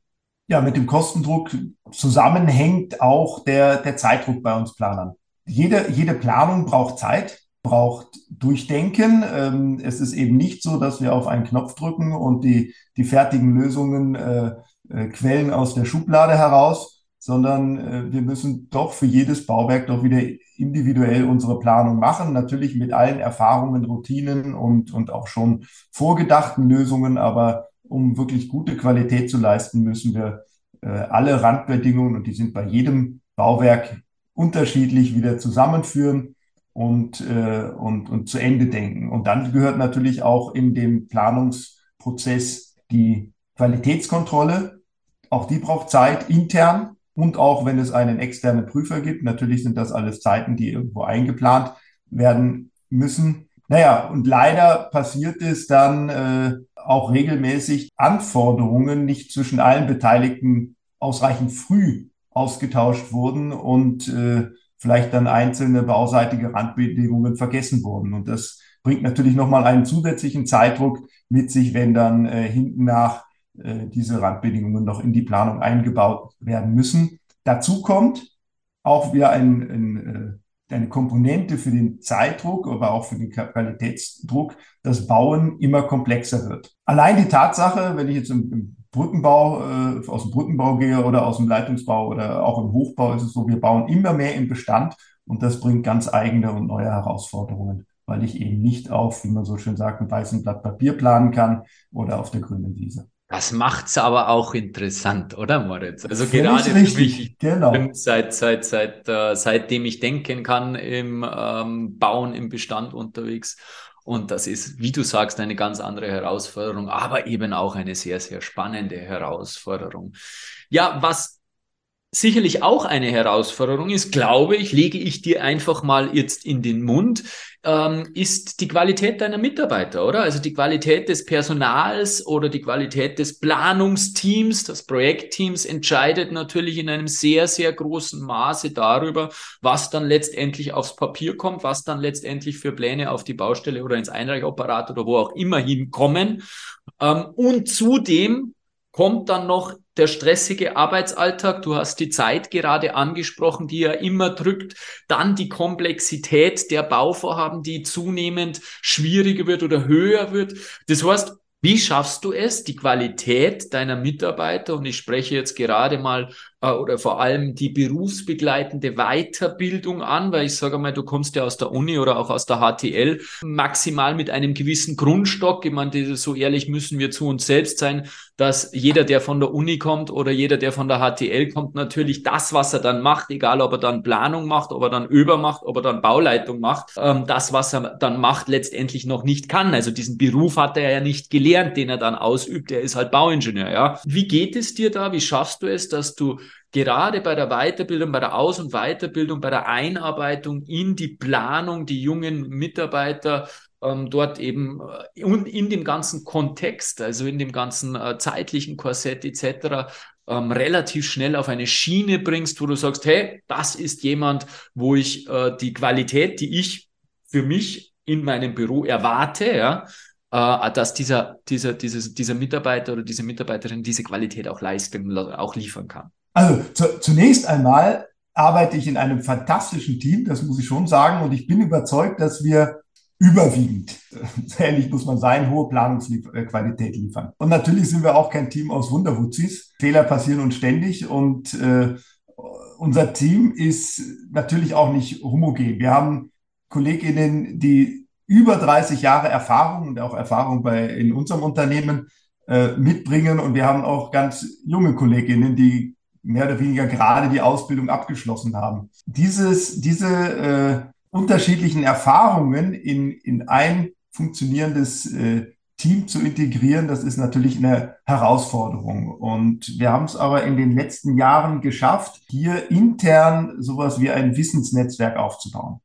Ja, 0.47 0.61
mit 0.61 0.75
dem 0.75 0.87
Kostendruck 0.87 1.51
zusammenhängt 1.91 3.01
auch 3.01 3.43
der, 3.43 3.77
der 3.77 3.97
Zeitdruck 3.97 4.41
bei 4.41 4.57
uns 4.57 4.75
Planern. 4.75 5.13
Jede, 5.45 5.91
jede 5.91 6.13
Planung 6.13 6.65
braucht 6.65 6.97
Zeit, 6.97 7.39
braucht 7.61 8.07
Durchdenken. 8.29 9.23
Ähm, 9.31 9.79
es 9.83 9.99
ist 9.99 10.13
eben 10.13 10.37
nicht 10.37 10.63
so, 10.63 10.79
dass 10.79 11.01
wir 11.01 11.13
auf 11.13 11.27
einen 11.27 11.43
Knopf 11.43 11.75
drücken 11.75 12.13
und 12.13 12.43
die, 12.43 12.73
die 12.97 13.03
fertigen 13.03 13.55
Lösungen 13.55 14.15
äh, 14.15 14.53
äh, 14.89 15.07
quellen 15.09 15.51
aus 15.51 15.75
der 15.75 15.85
Schublade 15.85 16.35
heraus, 16.35 17.05
sondern 17.19 17.77
äh, 17.77 18.11
wir 18.11 18.21
müssen 18.21 18.69
doch 18.69 18.93
für 18.93 19.05
jedes 19.05 19.45
Bauwerk 19.45 19.87
doch 19.87 20.03
wieder 20.03 20.21
individuell 20.57 21.25
unsere 21.25 21.59
Planung 21.59 21.99
machen. 21.99 22.33
Natürlich 22.33 22.75
mit 22.75 22.91
allen 22.91 23.19
Erfahrungen, 23.19 23.85
Routinen 23.85 24.55
und, 24.55 24.93
und 24.93 25.11
auch 25.11 25.27
schon 25.27 25.65
vorgedachten 25.91 26.67
Lösungen, 26.69 27.17
aber 27.17 27.68
um 27.89 28.17
wirklich 28.17 28.47
gute 28.47 28.77
Qualität 28.77 29.29
zu 29.29 29.37
leisten, 29.37 29.83
müssen 29.83 30.13
wir 30.13 30.45
äh, 30.81 30.87
alle 30.87 31.41
Randbedingungen, 31.41 32.15
und 32.15 32.27
die 32.27 32.33
sind 32.33 32.53
bei 32.53 32.65
jedem 32.65 33.21
Bauwerk 33.35 34.01
unterschiedlich, 34.33 35.15
wieder 35.15 35.37
zusammenführen 35.37 36.35
und, 36.73 37.21
äh, 37.21 37.69
und, 37.77 38.09
und 38.09 38.29
zu 38.29 38.37
Ende 38.37 38.67
denken. 38.67 39.09
Und 39.09 39.27
dann 39.27 39.51
gehört 39.51 39.77
natürlich 39.77 40.21
auch 40.23 40.55
in 40.55 40.73
dem 40.73 41.07
Planungsprozess 41.09 42.75
die 42.91 43.33
Qualitätskontrolle. 43.57 44.81
Auch 45.29 45.45
die 45.45 45.59
braucht 45.59 45.89
Zeit 45.89 46.29
intern 46.29 46.95
und 47.13 47.37
auch 47.37 47.65
wenn 47.65 47.79
es 47.79 47.91
einen 47.91 48.19
externen 48.19 48.65
Prüfer 48.65 49.01
gibt. 49.01 49.23
Natürlich 49.23 49.63
sind 49.63 49.77
das 49.77 49.91
alles 49.91 50.21
Zeiten, 50.21 50.55
die 50.55 50.71
irgendwo 50.71 51.01
eingeplant 51.01 51.73
werden 52.09 52.71
müssen. 52.89 53.48
Naja, 53.69 54.07
und 54.07 54.25
leider 54.25 54.89
passiert 54.91 55.43
es 55.43 55.67
dann 55.67 56.09
äh, 56.09 56.55
auch 56.75 57.11
regelmäßig 57.11 57.91
Anforderungen 57.95 59.05
nicht 59.05 59.31
zwischen 59.31 59.59
allen 59.59 59.85
Beteiligten 59.85 60.75
ausreichend 60.97 61.51
früh 61.51 62.07
ausgetauscht 62.31 63.13
wurden 63.13 63.51
und 63.51 64.07
äh, 64.07 64.47
vielleicht 64.77 65.13
dann 65.13 65.27
einzelne 65.27 65.83
bauseitige 65.83 66.51
Randbedingungen 66.51 67.35
vergessen 67.35 67.83
wurden. 67.83 68.13
Und 68.13 68.27
das 68.27 68.59
bringt 68.81 69.03
natürlich 69.03 69.35
nochmal 69.35 69.65
einen 69.65 69.85
zusätzlichen 69.85 70.47
Zeitdruck 70.47 71.07
mit 71.29 71.51
sich, 71.51 71.75
wenn 71.75 71.93
dann 71.93 72.25
äh, 72.25 72.49
hinten 72.49 72.85
nach 72.85 73.25
äh, 73.61 73.85
diese 73.87 74.19
Randbedingungen 74.19 74.83
noch 74.83 75.03
in 75.03 75.13
die 75.13 75.21
Planung 75.21 75.61
eingebaut 75.61 76.33
werden 76.39 76.73
müssen. 76.73 77.19
Dazu 77.43 77.83
kommt 77.83 78.35
auch 78.81 79.13
wieder 79.13 79.29
ein, 79.29 79.61
ein 79.61 80.43
eine 80.69 80.87
Komponente 80.87 81.57
für 81.57 81.71
den 81.71 82.01
Zeitdruck, 82.01 82.67
aber 82.67 82.91
auch 82.91 83.05
für 83.05 83.15
den 83.15 83.31
Qualitätsdruck, 83.31 84.55
dass 84.83 85.07
Bauen 85.07 85.57
immer 85.59 85.83
komplexer 85.83 86.49
wird. 86.49 86.71
Allein 86.85 87.17
die 87.17 87.27
Tatsache, 87.27 87.95
wenn 87.95 88.07
ich 88.07 88.15
jetzt 88.15 88.29
im, 88.29 88.75
Brückenbau, 88.91 89.61
äh, 89.61 90.07
aus 90.07 90.23
dem 90.23 90.31
Brückenbau 90.31 90.77
gehe 90.77 91.03
oder 91.05 91.27
aus 91.27 91.37
dem 91.37 91.47
Leitungsbau 91.47 92.07
oder 92.07 92.43
auch 92.43 92.63
im 92.63 92.71
Hochbau, 92.71 93.13
ist 93.13 93.21
es 93.21 93.33
so, 93.33 93.47
wir 93.47 93.59
bauen 93.61 93.87
immer 93.87 94.13
mehr 94.13 94.33
im 94.35 94.47
Bestand 94.47 94.95
und 95.27 95.43
das 95.43 95.59
bringt 95.59 95.83
ganz 95.83 96.11
eigene 96.11 96.51
und 96.51 96.65
neue 96.65 96.87
Herausforderungen, 96.87 97.85
weil 98.07 98.23
ich 98.23 98.41
eben 98.41 98.61
nicht 98.61 98.89
auf, 98.89 99.23
wie 99.23 99.29
man 99.29 99.45
so 99.45 99.57
schön 99.57 99.77
sagt, 99.77 100.01
ein 100.01 100.09
weißen 100.09 100.41
Blatt 100.41 100.63
Papier 100.63 100.97
planen 100.97 101.31
kann 101.31 101.63
oder 101.91 102.19
auf 102.19 102.31
der 102.31 102.41
grünen 102.41 102.75
Wiese. 102.75 103.07
Das 103.29 103.51
macht's 103.51 103.95
aber 103.99 104.29
auch 104.29 104.55
interessant, 104.55 105.37
oder 105.37 105.59
Moritz? 105.59 106.03
Also 106.03 106.25
Völlig 106.25 106.45
gerade 106.45 106.63
für 106.71 106.99
mich, 106.99 107.37
genau. 107.37 107.71
bin 107.71 107.93
seit, 107.93 108.33
seit, 108.33 108.65
seit, 108.65 109.07
äh, 109.07 109.35
seitdem 109.35 109.85
ich 109.85 109.99
denken 109.99 110.41
kann, 110.41 110.73
im 110.73 111.23
ähm, 111.31 111.99
Bauen, 111.99 112.33
im 112.33 112.49
Bestand 112.49 112.95
unterwegs. 112.95 113.55
Und 114.03 114.31
das 114.31 114.47
ist, 114.47 114.79
wie 114.79 114.91
du 114.91 115.03
sagst, 115.03 115.39
eine 115.39 115.55
ganz 115.55 115.79
andere 115.79 116.07
Herausforderung, 116.07 116.89
aber 116.89 117.27
eben 117.27 117.53
auch 117.53 117.75
eine 117.75 117.93
sehr, 117.93 118.19
sehr 118.19 118.41
spannende 118.41 118.97
Herausforderung. 118.97 120.13
Ja, 120.69 120.97
was 121.01 121.38
sicherlich 122.11 122.63
auch 122.63 122.85
eine 122.85 123.11
Herausforderung 123.11 123.89
ist, 123.89 124.11
glaube 124.11 124.55
ich, 124.55 124.71
lege 124.71 124.97
ich 124.97 125.21
dir 125.21 125.43
einfach 125.43 125.83
mal 125.83 126.15
jetzt 126.15 126.43
in 126.43 126.63
den 126.63 126.83
Mund, 126.83 127.23
ähm, 127.63 128.09
ist 128.15 128.61
die 128.61 128.67
Qualität 128.67 129.21
deiner 129.21 129.37
Mitarbeiter, 129.37 130.07
oder? 130.07 130.21
Also 130.21 130.39
die 130.39 130.53
Qualität 130.53 131.07
des 131.09 131.25
Personals 131.25 132.25
oder 132.25 132.49
die 132.49 132.61
Qualität 132.61 133.19
des 133.19 133.39
Planungsteams, 133.39 134.63
des 134.63 134.83
Projektteams 134.83 135.65
entscheidet 135.65 136.31
natürlich 136.31 136.77
in 136.77 136.89
einem 136.89 137.07
sehr, 137.07 137.47
sehr 137.47 137.73
großen 137.73 138.21
Maße 138.21 138.71
darüber, 138.71 139.29
was 139.61 139.89
dann 139.89 140.07
letztendlich 140.07 140.73
aufs 140.73 140.95
Papier 140.95 141.37
kommt, 141.37 141.63
was 141.63 141.83
dann 141.83 141.99
letztendlich 141.99 142.57
für 142.57 142.71
Pläne 142.71 143.11
auf 143.11 143.23
die 143.23 143.33
Baustelle 143.33 143.83
oder 143.83 143.97
ins 143.97 144.09
Einreichapparat 144.09 144.89
oder 144.89 145.05
wo 145.05 145.17
auch 145.17 145.35
immer 145.35 145.59
hinkommen. 145.59 146.41
Ähm, 146.99 147.25
und 147.35 147.67
zudem 147.67 148.55
kommt 148.91 149.29
dann 149.29 149.47
noch 149.47 149.75
der 149.99 150.07
stressige 150.07 150.77
Arbeitsalltag, 150.77 151.61
du 151.61 151.75
hast 151.75 151.99
die 151.99 152.09
Zeit 152.09 152.49
gerade 152.49 152.95
angesprochen, 152.95 153.67
die 153.67 153.79
ja 153.79 153.91
immer 153.91 154.31
drückt, 154.31 154.75
dann 155.07 155.35
die 155.35 155.49
Komplexität 155.49 156.71
der 156.71 156.83
Bauvorhaben, 156.83 157.61
die 157.61 157.83
zunehmend 157.83 158.61
schwieriger 158.81 159.45
wird 159.45 159.61
oder 159.61 159.85
höher 159.85 160.31
wird. 160.31 160.53
Das 160.87 161.03
heißt, 161.03 161.33
wie 161.61 161.77
schaffst 161.77 162.23
du 162.23 162.31
es, 162.31 162.63
die 162.63 162.77
Qualität 162.77 163.73
deiner 163.73 163.97
Mitarbeiter, 163.97 164.75
und 164.75 164.85
ich 164.85 164.95
spreche 164.95 165.35
jetzt 165.35 165.57
gerade 165.57 165.97
mal 165.97 166.33
äh, 166.61 166.71
oder 166.71 166.97
vor 166.97 167.21
allem 167.21 167.55
die 167.55 167.69
berufsbegleitende 167.69 168.93
Weiterbildung 168.95 170.01
an, 170.01 170.31
weil 170.31 170.45
ich 170.45 170.55
sage 170.55 170.77
mal, 170.77 170.93
du 170.93 171.03
kommst 171.03 171.35
ja 171.35 171.43
aus 171.43 171.57
der 171.57 171.71
Uni 171.71 171.97
oder 171.97 172.17
auch 172.17 172.29
aus 172.29 172.45
der 172.45 172.57
HTL, 172.59 173.21
maximal 173.43 174.15
mit 174.15 174.29
einem 174.29 174.53
gewissen 174.53 174.95
Grundstock. 174.95 175.65
Ich 175.65 175.71
meine, 175.71 176.15
so 176.15 176.35
ehrlich 176.35 176.67
müssen 176.67 176.99
wir 176.99 177.11
zu 177.11 177.27
uns 177.27 177.45
selbst 177.45 177.79
sein, 177.79 178.07
dass 178.39 178.71
jeder, 178.73 179.03
der 179.03 179.19
von 179.21 179.39
der 179.39 179.53
Uni 179.53 179.77
kommt 179.77 180.11
oder 180.11 180.31
jeder, 180.31 180.57
der 180.57 180.71
von 180.71 180.87
der 180.87 180.99
HTL 180.99 181.49
kommt, 181.51 181.75
natürlich 181.75 182.23
das, 182.23 182.53
was 182.53 182.73
er 182.73 182.79
dann 182.79 183.01
macht, 183.01 183.29
egal 183.31 183.61
ob 183.61 183.73
er 183.73 183.77
dann 183.77 184.01
Planung 184.03 184.45
macht, 184.45 184.71
ob 184.71 184.81
er 184.83 184.89
dann 184.89 185.07
Über 185.07 185.37
macht, 185.37 185.63
ob 185.63 185.75
er 185.75 185.81
dann 185.81 186.01
Bauleitung 186.01 186.59
macht, 186.59 186.91
ähm, 186.97 187.25
das, 187.27 187.51
was 187.51 187.73
er 187.73 187.97
dann 187.99 188.19
macht, 188.19 188.47
letztendlich 188.47 189.05
noch 189.05 189.23
nicht 189.23 189.49
kann. 189.49 189.73
Also 189.73 189.91
diesen 189.91 190.17
Beruf 190.17 190.55
hat 190.57 190.77
er 190.77 190.89
ja 190.89 190.99
nicht 191.01 191.29
gelernt, 191.29 191.75
den 191.75 191.89
er 191.89 191.97
dann 191.97 192.15
ausübt. 192.15 192.71
Er 192.71 192.81
ist 192.81 192.95
halt 192.95 193.11
Bauingenieur, 193.11 193.71
ja. 193.71 193.99
Wie 194.05 194.27
geht 194.27 194.55
es 194.55 194.73
dir 194.73 194.89
da? 194.89 195.11
Wie 195.11 195.21
schaffst 195.21 195.61
du 195.61 195.67
es, 195.67 195.89
dass 195.89 196.15
du 196.15 196.39
gerade 196.71 197.21
bei 197.21 197.35
der 197.35 197.47
Weiterbildung, 197.47 198.11
bei 198.11 198.19
der 198.19 198.35
Aus- 198.35 198.59
und 198.59 198.71
Weiterbildung, 198.71 199.41
bei 199.41 199.49
der 199.49 199.67
Einarbeitung 199.67 200.63
in 200.63 200.95
die 200.95 201.09
Planung, 201.09 201.85
die 201.85 202.01
jungen 202.01 202.49
Mitarbeiter 202.49 203.47
ähm, 203.81 204.09
dort 204.09 204.39
eben 204.39 204.79
äh, 205.15 205.23
und 205.23 205.47
in 205.47 205.69
dem 205.69 205.83
ganzen 205.83 206.23
Kontext, 206.25 207.01
also 207.01 207.25
in 207.25 207.39
dem 207.39 207.51
ganzen 207.51 207.95
äh, 207.95 208.17
zeitlichen 208.17 208.77
Korsett 208.77 209.25
etc., 209.25 209.91
ähm, 210.27 210.51
relativ 210.51 211.09
schnell 211.09 211.35
auf 211.35 211.49
eine 211.49 211.65
Schiene 211.65 212.19
bringst, 212.19 212.61
wo 212.61 212.67
du 212.67 212.75
sagst, 212.75 213.05
hey, 213.05 213.41
das 213.47 213.75
ist 213.75 214.03
jemand, 214.03 214.45
wo 214.75 214.95
ich 214.95 215.27
äh, 215.27 215.55
die 215.59 215.73
Qualität, 215.73 216.39
die 216.39 216.59
ich 216.59 216.89
für 217.27 217.41
mich 217.41 217.93
in 218.05 218.23
meinem 218.23 218.53
Büro 218.55 218.85
erwarte, 218.85 219.45
ja, 219.55 219.87
äh, 220.31 220.71
dass 220.71 220.93
dieser, 220.93 221.37
dieser, 221.47 221.73
dieses, 221.73 222.13
dieser 222.13 222.35
Mitarbeiter 222.35 222.93
oder 222.93 223.03
diese 223.03 223.23
Mitarbeiterin 223.23 223.81
diese 223.81 224.03
Qualität 224.03 224.47
auch 224.47 224.61
leisten, 224.61 225.17
auch 225.17 225.55
liefern 225.55 225.87
kann. 225.87 226.11
Also 226.33 226.61
zu, 226.73 226.99
zunächst 226.99 227.47
einmal 227.47 228.07
arbeite 228.33 228.77
ich 228.77 228.87
in 228.87 228.97
einem 228.97 229.21
fantastischen 229.21 229.99
Team, 229.99 230.25
das 230.25 230.43
muss 230.43 230.59
ich 230.59 230.65
schon 230.65 230.87
sagen, 230.87 231.23
und 231.23 231.33
ich 231.33 231.47
bin 231.47 231.61
überzeugt, 231.61 232.21
dass 232.21 232.43
wir 232.43 232.81
überwiegend, 233.19 233.99
ehrlich 234.57 234.89
muss 234.89 235.05
man 235.05 235.17
sein, 235.17 235.51
hohe 235.51 235.67
Planungsqualität 235.69 236.95
liefern. 236.95 237.33
Und 237.37 237.49
natürlich 237.49 237.89
sind 237.89 238.03
wir 238.03 238.15
auch 238.15 238.29
kein 238.29 238.49
Team 238.49 238.71
aus 238.71 238.91
Wunderwutzis. 238.91 239.73
Fehler 239.79 240.03
passieren 240.03 240.39
uns 240.39 240.55
ständig 240.55 241.09
und 241.09 241.53
äh, 241.55 241.95
unser 242.77 243.11
Team 243.11 243.51
ist 243.51 244.01
natürlich 244.31 244.73
auch 244.73 244.93
nicht 244.93 245.21
homogen. 245.21 245.79
Wir 245.79 245.91
haben 245.91 246.31
Kolleginnen, 246.69 247.59
die 247.59 248.07
über 248.25 248.55
30 248.55 249.01
Jahre 249.01 249.27
Erfahrung 249.27 249.89
und 249.89 249.99
auch 249.99 250.13
Erfahrung 250.13 250.63
bei, 250.63 250.87
in 250.87 251.11
unserem 251.11 251.43
Unternehmen 251.43 252.07
äh, 252.47 252.77
mitbringen. 252.77 253.39
Und 253.39 253.53
wir 253.53 253.65
haben 253.65 253.83
auch 253.83 254.11
ganz 254.11 254.45
junge 254.65 254.95
Kolleginnen, 254.95 255.55
die 255.55 255.95
mehr 256.23 256.45
oder 256.45 256.59
weniger 256.59 256.87
gerade 256.87 257.29
die 257.29 257.41
Ausbildung 257.41 257.89
abgeschlossen 257.89 258.55
haben. 258.55 258.89
Dieses, 259.05 259.81
diese 259.81 260.07
äh, 260.07 260.81
unterschiedlichen 261.11 261.83
Erfahrungen 261.83 262.73
in, 262.73 263.11
in 263.11 263.47
ein 263.47 263.89
funktionierendes 264.11 265.13
äh, 265.13 265.53
Team 265.77 266.07
zu 266.09 266.19
integrieren, 266.19 266.89
das 266.89 267.03
ist 267.03 267.17
natürlich 267.17 267.57
eine 267.57 267.95
Herausforderung. 268.05 269.09
Und 269.09 269.79
wir 269.79 269.91
haben 269.91 270.05
es 270.05 270.17
aber 270.17 270.43
in 270.43 270.57
den 270.57 270.75
letzten 270.75 271.17
Jahren 271.17 271.61
geschafft, 271.61 272.21
hier 272.27 272.69
intern 272.69 273.61
sowas 273.61 273.99
wie 274.01 274.11
ein 274.11 274.35
Wissensnetzwerk 274.35 275.15
aufzubauen. 275.15 275.79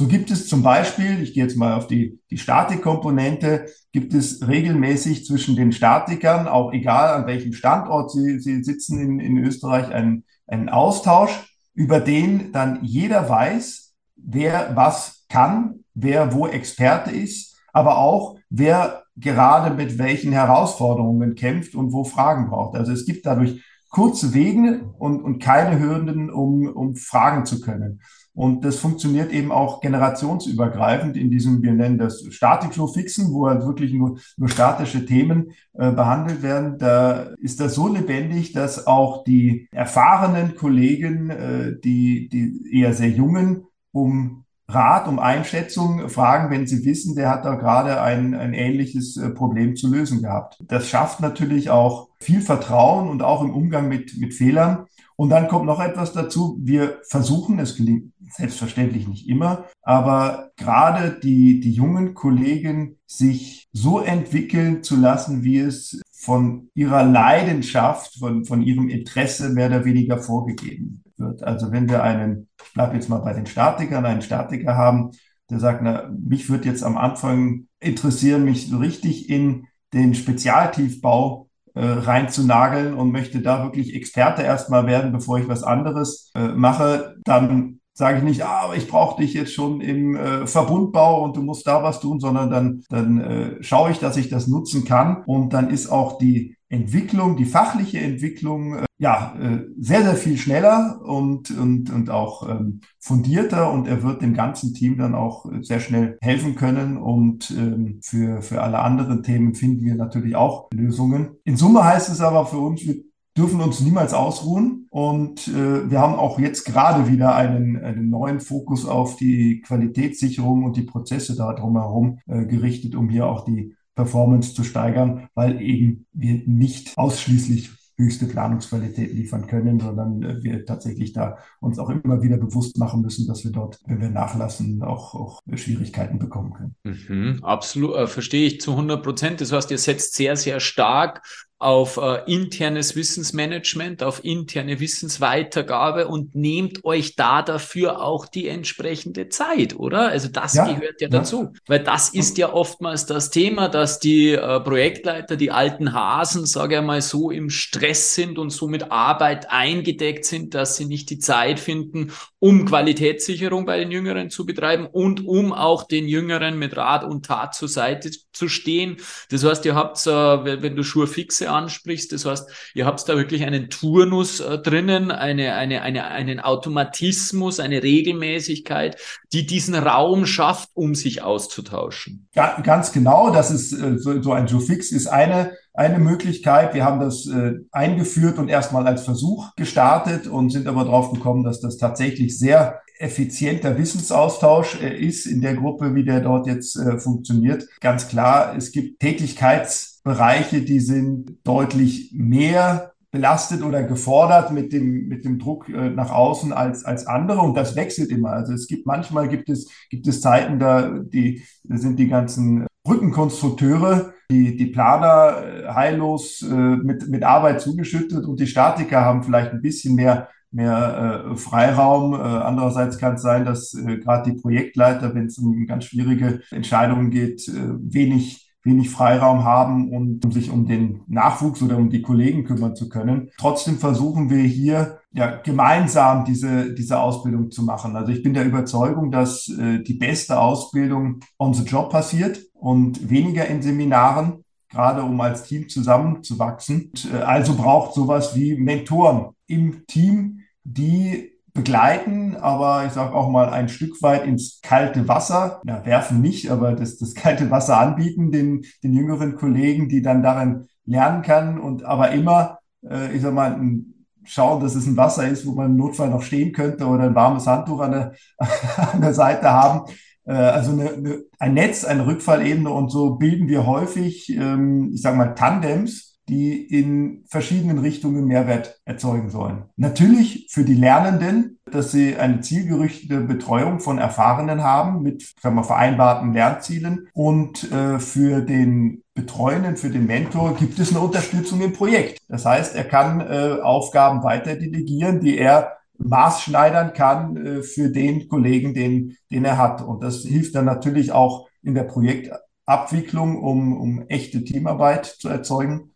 So 0.00 0.06
gibt 0.06 0.30
es 0.30 0.48
zum 0.48 0.62
Beispiel, 0.62 1.22
ich 1.22 1.34
gehe 1.34 1.42
jetzt 1.42 1.58
mal 1.58 1.74
auf 1.74 1.86
die, 1.86 2.18
die 2.30 2.38
Statikkomponente, 2.38 3.66
gibt 3.92 4.14
es 4.14 4.48
regelmäßig 4.48 5.26
zwischen 5.26 5.56
den 5.56 5.72
Statikern, 5.72 6.48
auch 6.48 6.72
egal 6.72 7.12
an 7.12 7.26
welchem 7.26 7.52
Standort 7.52 8.10
sie, 8.10 8.40
sie 8.40 8.64
sitzen 8.64 8.98
in, 8.98 9.20
in 9.20 9.36
Österreich, 9.36 9.92
einen, 9.92 10.24
einen 10.46 10.70
Austausch, 10.70 11.54
über 11.74 12.00
den 12.00 12.50
dann 12.50 12.78
jeder 12.82 13.28
weiß, 13.28 13.94
wer 14.16 14.74
was 14.74 15.26
kann, 15.28 15.84
wer 15.92 16.32
wo 16.32 16.46
Experte 16.46 17.10
ist, 17.10 17.58
aber 17.74 17.98
auch 17.98 18.38
wer 18.48 19.02
gerade 19.16 19.74
mit 19.74 19.98
welchen 19.98 20.32
Herausforderungen 20.32 21.34
kämpft 21.34 21.74
und 21.74 21.92
wo 21.92 22.04
Fragen 22.04 22.48
braucht. 22.48 22.74
Also 22.74 22.92
es 22.92 23.04
gibt 23.04 23.26
dadurch 23.26 23.62
kurze 23.90 24.32
Wege 24.32 24.94
und, 24.98 25.20
und 25.20 25.40
keine 25.40 25.78
Hürden, 25.78 26.30
um, 26.30 26.66
um 26.68 26.96
fragen 26.96 27.44
zu 27.44 27.60
können. 27.60 28.00
Und 28.34 28.64
das 28.64 28.76
funktioniert 28.76 29.32
eben 29.32 29.50
auch 29.50 29.80
generationsübergreifend 29.80 31.16
in 31.16 31.30
diesem, 31.30 31.62
wir 31.62 31.72
nennen 31.72 31.98
das 31.98 32.24
Statikflow 32.30 32.86
Fixen, 32.86 33.32
wo 33.32 33.48
halt 33.48 33.64
wirklich 33.66 33.92
nur, 33.92 34.18
nur 34.36 34.48
statische 34.48 35.04
Themen 35.04 35.52
äh, 35.74 35.90
behandelt 35.90 36.42
werden. 36.42 36.78
Da 36.78 37.34
ist 37.40 37.60
das 37.60 37.74
so 37.74 37.88
lebendig, 37.88 38.52
dass 38.52 38.86
auch 38.86 39.24
die 39.24 39.68
erfahrenen 39.72 40.54
Kollegen, 40.54 41.30
äh, 41.30 41.80
die, 41.82 42.28
die 42.28 42.80
eher 42.80 42.94
sehr 42.94 43.10
jungen, 43.10 43.64
um 43.92 44.44
Rat, 44.70 45.08
um 45.08 45.18
Einschätzung 45.18 46.08
fragen, 46.08 46.50
wenn 46.50 46.66
sie 46.66 46.84
wissen, 46.84 47.16
der 47.16 47.28
hat 47.28 47.44
da 47.44 47.56
gerade 47.56 48.00
ein, 48.00 48.34
ein 48.34 48.54
ähnliches 48.54 49.16
äh, 49.16 49.30
Problem 49.30 49.76
zu 49.76 49.90
lösen 49.92 50.22
gehabt. 50.22 50.62
Das 50.66 50.88
schafft 50.88 51.20
natürlich 51.20 51.70
auch 51.70 52.08
viel 52.20 52.40
Vertrauen 52.40 53.08
und 53.08 53.22
auch 53.22 53.42
im 53.42 53.50
Umgang 53.50 53.88
mit, 53.88 54.16
mit 54.18 54.34
Fehlern. 54.34 54.86
Und 55.20 55.28
dann 55.28 55.48
kommt 55.48 55.66
noch 55.66 55.80
etwas 55.80 56.14
dazu. 56.14 56.56
Wir 56.62 57.02
versuchen, 57.06 57.58
es 57.58 57.76
gelingt 57.76 58.14
selbstverständlich 58.30 59.06
nicht 59.06 59.28
immer, 59.28 59.66
aber 59.82 60.50
gerade 60.56 61.20
die, 61.22 61.60
die 61.60 61.72
jungen 61.72 62.14
Kollegen 62.14 62.96
sich 63.04 63.68
so 63.70 64.00
entwickeln 64.00 64.82
zu 64.82 64.96
lassen, 64.96 65.44
wie 65.44 65.58
es 65.58 66.00
von 66.10 66.70
ihrer 66.72 67.04
Leidenschaft, 67.04 68.18
von, 68.18 68.46
von 68.46 68.62
ihrem 68.62 68.88
Interesse 68.88 69.50
mehr 69.50 69.66
oder 69.66 69.84
weniger 69.84 70.16
vorgegeben 70.16 71.04
wird. 71.18 71.42
Also 71.42 71.70
wenn 71.70 71.90
wir 71.90 72.02
einen, 72.02 72.48
ich 72.64 72.72
bleibe 72.72 72.94
jetzt 72.94 73.10
mal 73.10 73.18
bei 73.18 73.34
den 73.34 73.44
Statikern, 73.44 74.06
einen 74.06 74.22
Statiker 74.22 74.74
haben, 74.74 75.10
der 75.50 75.60
sagt, 75.60 75.82
na, 75.82 76.10
mich 76.18 76.48
wird 76.48 76.64
jetzt 76.64 76.82
am 76.82 76.96
Anfang 76.96 77.66
interessieren, 77.78 78.46
mich 78.46 78.68
so 78.68 78.78
richtig 78.78 79.28
in 79.28 79.66
den 79.92 80.14
Spezialtiefbau 80.14 81.49
äh, 81.80 81.84
reinzunageln 81.84 82.92
und 82.92 83.10
möchte 83.10 83.40
da 83.40 83.62
wirklich 83.62 83.94
Experte 83.94 84.42
erstmal 84.42 84.86
werden, 84.86 85.12
bevor 85.12 85.38
ich 85.38 85.48
was 85.48 85.62
anderes 85.62 86.30
äh, 86.34 86.48
mache, 86.48 87.16
dann 87.24 87.80
sage 87.94 88.18
ich 88.18 88.24
nicht, 88.24 88.44
ah, 88.44 88.72
ich 88.76 88.86
brauche 88.86 89.22
dich 89.22 89.32
jetzt 89.32 89.54
schon 89.54 89.80
im 89.80 90.14
äh, 90.14 90.46
Verbundbau 90.46 91.24
und 91.24 91.36
du 91.36 91.42
musst 91.42 91.66
da 91.66 91.82
was 91.82 92.00
tun, 92.00 92.20
sondern 92.20 92.50
dann, 92.50 92.82
dann 92.90 93.20
äh, 93.20 93.62
schaue 93.62 93.92
ich, 93.92 93.98
dass 93.98 94.18
ich 94.18 94.28
das 94.28 94.46
nutzen 94.46 94.84
kann. 94.84 95.22
Und 95.24 95.54
dann 95.54 95.70
ist 95.70 95.88
auch 95.88 96.18
die 96.18 96.56
Entwicklung, 96.70 97.36
die 97.36 97.44
fachliche 97.44 97.98
Entwicklung, 97.98 98.76
äh, 98.76 98.86
ja, 98.98 99.34
äh, 99.40 99.66
sehr, 99.78 100.02
sehr 100.02 100.14
viel 100.14 100.36
schneller 100.36 101.00
und, 101.04 101.50
und, 101.50 101.90
und 101.90 102.10
auch 102.10 102.48
ähm, 102.48 102.80
fundierter 102.98 103.72
und 103.72 103.88
er 103.88 104.02
wird 104.02 104.22
dem 104.22 104.34
ganzen 104.34 104.72
Team 104.72 104.96
dann 104.96 105.14
auch 105.14 105.46
sehr 105.62 105.80
schnell 105.80 106.16
helfen 106.20 106.54
können 106.54 106.96
und 106.96 107.50
ähm, 107.50 107.98
für, 108.02 108.40
für 108.40 108.62
alle 108.62 108.78
anderen 108.78 109.22
Themen 109.22 109.54
finden 109.54 109.84
wir 109.84 109.96
natürlich 109.96 110.36
auch 110.36 110.70
Lösungen. 110.72 111.30
In 111.44 111.56
Summe 111.56 111.84
heißt 111.84 112.08
es 112.08 112.20
aber 112.20 112.46
für 112.46 112.58
uns, 112.58 112.82
wir 112.82 113.02
dürfen 113.36 113.60
uns 113.60 113.80
niemals 113.80 114.14
ausruhen 114.14 114.86
und 114.90 115.48
äh, 115.48 115.90
wir 115.90 116.00
haben 116.00 116.14
auch 116.14 116.38
jetzt 116.38 116.64
gerade 116.64 117.08
wieder 117.08 117.34
einen, 117.34 117.82
einen 117.82 118.10
neuen 118.10 118.38
Fokus 118.38 118.86
auf 118.86 119.16
die 119.16 119.60
Qualitätssicherung 119.60 120.64
und 120.64 120.76
die 120.76 120.82
Prozesse 120.82 121.36
da 121.36 121.52
drumherum 121.52 122.18
äh, 122.26 122.44
gerichtet, 122.44 122.94
um 122.94 123.08
hier 123.08 123.26
auch 123.26 123.44
die 123.44 123.74
Performance 124.00 124.54
zu 124.54 124.64
steigern, 124.64 125.28
weil 125.34 125.60
eben 125.60 126.06
wir 126.12 126.42
nicht 126.46 126.96
ausschließlich 126.96 127.70
höchste 128.00 128.24
Planungsqualität 128.24 129.12
liefern 129.12 129.46
können, 129.46 129.78
sondern 129.78 130.42
wir 130.42 130.64
tatsächlich 130.64 131.12
da 131.12 131.36
uns 131.60 131.78
auch 131.78 131.90
immer 131.90 132.22
wieder 132.22 132.38
bewusst 132.38 132.78
machen 132.78 133.02
müssen, 133.02 133.26
dass 133.26 133.44
wir 133.44 133.52
dort, 133.52 133.78
wenn 133.86 134.00
wir 134.00 134.08
nachlassen, 134.08 134.82
auch, 134.82 135.14
auch 135.14 135.42
Schwierigkeiten 135.54 136.18
bekommen 136.18 136.54
können. 136.54 136.76
Mhm, 136.82 137.44
absolut, 137.44 137.96
äh, 137.96 138.06
verstehe 138.06 138.46
ich 138.46 138.60
zu 138.62 138.72
100 138.72 139.02
Prozent. 139.02 139.40
Das 139.42 139.52
heißt, 139.52 139.70
ihr 139.70 139.76
setzt 139.76 140.14
sehr, 140.14 140.36
sehr 140.36 140.60
stark 140.60 141.20
auf 141.60 141.98
äh, 141.98 142.22
internes 142.26 142.96
Wissensmanagement, 142.96 144.02
auf 144.02 144.24
interne 144.24 144.80
Wissensweitergabe 144.80 146.08
und 146.08 146.34
nehmt 146.34 146.86
euch 146.86 147.16
da 147.16 147.42
dafür 147.42 148.02
auch 148.02 148.26
die 148.26 148.48
entsprechende 148.48 149.28
Zeit, 149.28 149.76
oder? 149.76 150.08
Also 150.08 150.28
das 150.28 150.54
ja, 150.54 150.64
gehört 150.64 151.02
ja, 151.02 151.08
ja, 151.08 151.18
dazu, 151.18 151.52
weil 151.66 151.80
das 151.80 152.08
ist 152.08 152.38
ja 152.38 152.50
oftmals 152.54 153.04
das 153.04 153.28
Thema, 153.28 153.68
dass 153.68 154.00
die 154.00 154.30
äh, 154.30 154.60
Projektleiter, 154.60 155.36
die 155.36 155.50
alten 155.50 155.92
Hasen, 155.92 156.46
sage 156.46 156.76
ich 156.76 156.82
mal 156.82 157.02
so, 157.02 157.30
im 157.30 157.50
Stress 157.50 158.14
sind 158.14 158.38
und 158.38 158.48
so 158.48 158.66
mit 158.66 158.90
Arbeit 158.90 159.50
eingedeckt 159.50 160.24
sind, 160.24 160.54
dass 160.54 160.78
sie 160.78 160.86
nicht 160.86 161.10
die 161.10 161.18
Zeit 161.18 161.60
finden, 161.60 162.10
um 162.38 162.64
Qualitätssicherung 162.64 163.66
bei 163.66 163.78
den 163.78 163.90
Jüngeren 163.90 164.30
zu 164.30 164.46
betreiben 164.46 164.86
und 164.86 165.26
um 165.26 165.52
auch 165.52 165.82
den 165.82 166.08
Jüngeren 166.08 166.58
mit 166.58 166.74
Rat 166.74 167.04
und 167.04 167.26
Tat 167.26 167.54
zur 167.54 167.68
Seite 167.68 168.10
zu 168.32 168.48
stehen. 168.48 168.96
Das 169.30 169.44
heißt, 169.44 169.66
ihr 169.66 169.74
habt, 169.74 170.06
äh, 170.06 170.62
wenn 170.62 170.74
du 170.74 170.82
Schuhe 170.82 171.06
fixe 171.06 171.49
Ansprichst. 171.50 172.12
Das 172.12 172.24
heißt, 172.24 172.48
ihr 172.74 172.86
habt 172.86 173.06
da 173.08 173.16
wirklich 173.16 173.44
einen 173.44 173.70
Turnus 173.70 174.40
äh, 174.40 174.58
drinnen, 174.58 175.10
eine, 175.10 175.54
eine, 175.54 175.82
eine, 175.82 176.06
einen 176.06 176.40
Automatismus, 176.40 177.60
eine 177.60 177.82
Regelmäßigkeit, 177.82 178.96
die 179.32 179.46
diesen 179.46 179.74
Raum 179.74 180.26
schafft, 180.26 180.70
um 180.74 180.94
sich 180.94 181.22
auszutauschen. 181.22 182.28
Ja, 182.34 182.60
ganz 182.62 182.92
genau. 182.92 183.30
Das 183.30 183.50
ist 183.50 183.72
äh, 183.72 183.98
so, 183.98 184.22
so 184.22 184.32
ein 184.32 184.46
Joe-Fix 184.46 184.92
ist 184.92 185.06
eine 185.06 185.52
eine 185.80 185.98
Möglichkeit. 185.98 186.74
Wir 186.74 186.84
haben 186.84 187.00
das 187.00 187.26
äh, 187.26 187.54
eingeführt 187.72 188.38
und 188.38 188.50
erstmal 188.50 188.86
als 188.86 189.02
Versuch 189.02 189.54
gestartet 189.56 190.26
und 190.26 190.50
sind 190.50 190.66
aber 190.66 190.84
drauf 190.84 191.10
gekommen, 191.10 191.42
dass 191.42 191.60
das 191.60 191.78
tatsächlich 191.78 192.38
sehr 192.38 192.82
effizienter 192.98 193.78
Wissensaustausch 193.78 194.82
äh, 194.82 194.94
ist 194.94 195.24
in 195.24 195.40
der 195.40 195.54
Gruppe, 195.54 195.94
wie 195.94 196.04
der 196.04 196.20
dort 196.20 196.46
jetzt 196.46 196.76
äh, 196.76 196.98
funktioniert. 196.98 197.66
Ganz 197.80 198.08
klar, 198.08 198.54
es 198.54 198.72
gibt 198.72 199.00
Tätigkeitsbereiche, 199.00 200.60
die 200.60 200.80
sind 200.80 201.38
deutlich 201.44 202.12
mehr 202.12 202.92
belastet 203.10 203.62
oder 203.62 203.82
gefordert 203.82 204.52
mit 204.52 204.74
dem, 204.74 205.08
mit 205.08 205.24
dem 205.24 205.38
Druck 205.38 205.66
äh, 205.70 205.88
nach 205.88 206.10
außen 206.10 206.52
als, 206.52 206.84
als 206.84 207.06
andere 207.06 207.40
und 207.40 207.56
das 207.56 207.74
wechselt 207.74 208.10
immer. 208.10 208.32
Also 208.32 208.52
es 208.52 208.66
gibt 208.66 208.84
manchmal 208.84 209.30
gibt 209.30 209.48
es, 209.48 209.66
gibt 209.88 210.06
es 210.06 210.20
Zeiten, 210.20 210.58
da, 210.58 210.90
die, 210.90 211.42
da 211.64 211.78
sind 211.78 211.98
die 211.98 212.08
ganzen 212.08 212.66
Brückenkonstrukteure, 212.84 214.12
die, 214.30 214.56
die 214.56 214.66
Planer 214.66 215.42
äh, 215.42 215.68
heillos 215.68 216.42
äh, 216.42 216.54
mit, 216.54 217.08
mit 217.08 217.22
Arbeit 217.22 217.60
zugeschüttet 217.60 218.24
und 218.24 218.40
die 218.40 218.46
Statiker 218.46 219.04
haben 219.04 219.22
vielleicht 219.22 219.52
ein 219.52 219.60
bisschen 219.60 219.94
mehr, 219.94 220.28
mehr 220.50 221.26
äh, 221.32 221.36
Freiraum. 221.36 222.14
Äh, 222.14 222.18
andererseits 222.18 222.98
kann 222.98 223.14
es 223.14 223.22
sein, 223.22 223.44
dass 223.44 223.74
äh, 223.74 223.98
gerade 223.98 224.30
die 224.30 224.40
Projektleiter, 224.40 225.14
wenn 225.14 225.26
es 225.26 225.38
um 225.38 225.66
ganz 225.66 225.84
schwierige 225.84 226.40
Entscheidungen 226.50 227.10
geht, 227.10 227.46
äh, 227.48 227.52
wenig 227.52 228.49
wenig 228.62 228.90
Freiraum 228.90 229.44
haben 229.44 229.90
um 229.90 230.32
sich 230.32 230.50
um 230.50 230.66
den 230.66 231.02
Nachwuchs 231.06 231.62
oder 231.62 231.76
um 231.76 231.90
die 231.90 232.02
Kollegen 232.02 232.44
kümmern 232.44 232.76
zu 232.76 232.88
können. 232.88 233.30
Trotzdem 233.38 233.78
versuchen 233.78 234.30
wir 234.30 234.42
hier 234.42 234.98
ja 235.12 235.36
gemeinsam 235.36 236.24
diese, 236.24 236.74
diese 236.74 237.00
Ausbildung 237.00 237.50
zu 237.50 237.62
machen. 237.64 237.96
Also 237.96 238.12
ich 238.12 238.22
bin 238.22 238.34
der 238.34 238.44
Überzeugung, 238.44 239.10
dass 239.10 239.48
äh, 239.48 239.82
die 239.82 239.94
beste 239.94 240.38
Ausbildung 240.38 241.20
on 241.38 241.54
the 241.54 241.64
job 241.64 241.90
passiert 241.90 242.40
und 242.54 243.10
weniger 243.10 243.46
in 243.46 243.62
Seminaren, 243.62 244.44
gerade 244.68 245.02
um 245.02 245.20
als 245.20 245.44
Team 245.44 245.68
zusammenzuwachsen. 245.68 246.90
Und, 246.90 247.12
äh, 247.12 247.18
also 247.18 247.54
braucht 247.54 247.94
sowas 247.94 248.36
wie 248.36 248.56
Mentoren 248.56 249.30
im 249.46 249.86
Team, 249.86 250.40
die 250.62 251.32
begleiten, 251.60 252.36
aber 252.36 252.86
ich 252.86 252.92
sage 252.92 253.14
auch 253.14 253.28
mal 253.28 253.50
ein 253.50 253.68
Stück 253.68 254.00
weit 254.02 254.24
ins 254.24 254.60
kalte 254.62 255.06
Wasser, 255.08 255.60
ja, 255.66 255.84
werfen 255.84 256.20
nicht, 256.22 256.50
aber 256.50 256.72
das, 256.72 256.96
das 256.96 257.14
kalte 257.14 257.50
Wasser 257.50 257.78
anbieten 257.78 258.32
den, 258.32 258.64
den 258.82 258.94
jüngeren 258.94 259.36
Kollegen, 259.36 259.88
die 259.88 260.00
dann 260.00 260.22
darin 260.22 260.66
lernen 260.86 261.22
kann 261.22 261.60
und 261.60 261.84
aber 261.84 262.12
immer, 262.12 262.58
äh, 262.88 263.14
ich 263.14 263.20
sag 263.22 263.34
mal, 263.34 263.52
ein, 263.52 264.06
schauen, 264.24 264.62
dass 264.62 264.74
es 264.74 264.86
ein 264.86 264.96
Wasser 264.96 265.28
ist, 265.28 265.46
wo 265.46 265.52
man 265.52 265.72
im 265.72 265.76
Notfall 265.76 266.08
noch 266.08 266.22
stehen 266.22 266.52
könnte 266.52 266.86
oder 266.86 267.04
ein 267.04 267.14
warmes 267.14 267.46
Handtuch 267.46 267.80
an 267.80 267.92
der, 267.92 268.14
an 268.92 269.00
der 269.00 269.14
Seite 269.14 269.50
haben. 269.50 269.90
Äh, 270.24 270.32
also 270.32 270.72
eine, 270.72 270.90
eine, 270.92 271.22
ein 271.38 271.54
Netz, 271.54 271.84
eine 271.84 272.06
Rückfallebene 272.06 272.70
und 272.70 272.90
so 272.90 273.16
bilden 273.16 273.48
wir 273.48 273.66
häufig, 273.66 274.30
ähm, 274.30 274.92
ich 274.94 275.02
sage 275.02 275.16
mal, 275.16 275.34
Tandems, 275.34 276.09
die 276.30 276.62
in 276.62 277.24
verschiedenen 277.28 277.78
Richtungen 277.78 278.26
Mehrwert 278.26 278.80
erzeugen 278.84 279.30
sollen. 279.30 279.64
Natürlich 279.76 280.46
für 280.50 280.64
die 280.64 280.74
Lernenden, 280.74 281.58
dass 281.70 281.90
sie 281.90 282.16
eine 282.16 282.40
zielgerichtete 282.40 283.20
Betreuung 283.20 283.80
von 283.80 283.98
Erfahrenen 283.98 284.62
haben 284.62 285.02
mit 285.02 285.34
sagen 285.40 285.56
wir, 285.56 285.64
vereinbarten 285.64 286.32
Lernzielen 286.32 287.08
und 287.12 287.70
äh, 287.72 287.98
für 287.98 288.42
den 288.42 289.02
Betreuenden, 289.14 289.76
für 289.76 289.90
den 289.90 290.06
Mentor 290.06 290.56
gibt 290.56 290.78
es 290.78 290.90
eine 290.90 291.00
Unterstützung 291.00 291.60
im 291.60 291.72
Projekt. 291.72 292.18
Das 292.28 292.46
heißt, 292.46 292.76
er 292.76 292.84
kann 292.84 293.20
äh, 293.20 293.60
Aufgaben 293.60 294.22
weiter 294.22 294.54
delegieren, 294.54 295.20
die 295.20 295.36
er 295.36 295.78
maßschneidern 295.98 296.92
kann 296.92 297.36
äh, 297.36 297.62
für 297.62 297.90
den 297.90 298.28
Kollegen, 298.28 298.72
den, 298.72 299.16
den 299.30 299.44
er 299.44 299.58
hat. 299.58 299.82
Und 299.82 300.02
das 300.02 300.22
hilft 300.22 300.54
dann 300.54 300.64
natürlich 300.64 301.12
auch 301.12 301.48
in 301.62 301.74
der 301.74 301.84
Projektabwicklung, 301.84 303.42
um, 303.42 303.76
um 303.76 304.08
echte 304.08 304.44
Teamarbeit 304.44 305.06
zu 305.06 305.28
erzeugen. 305.28 305.89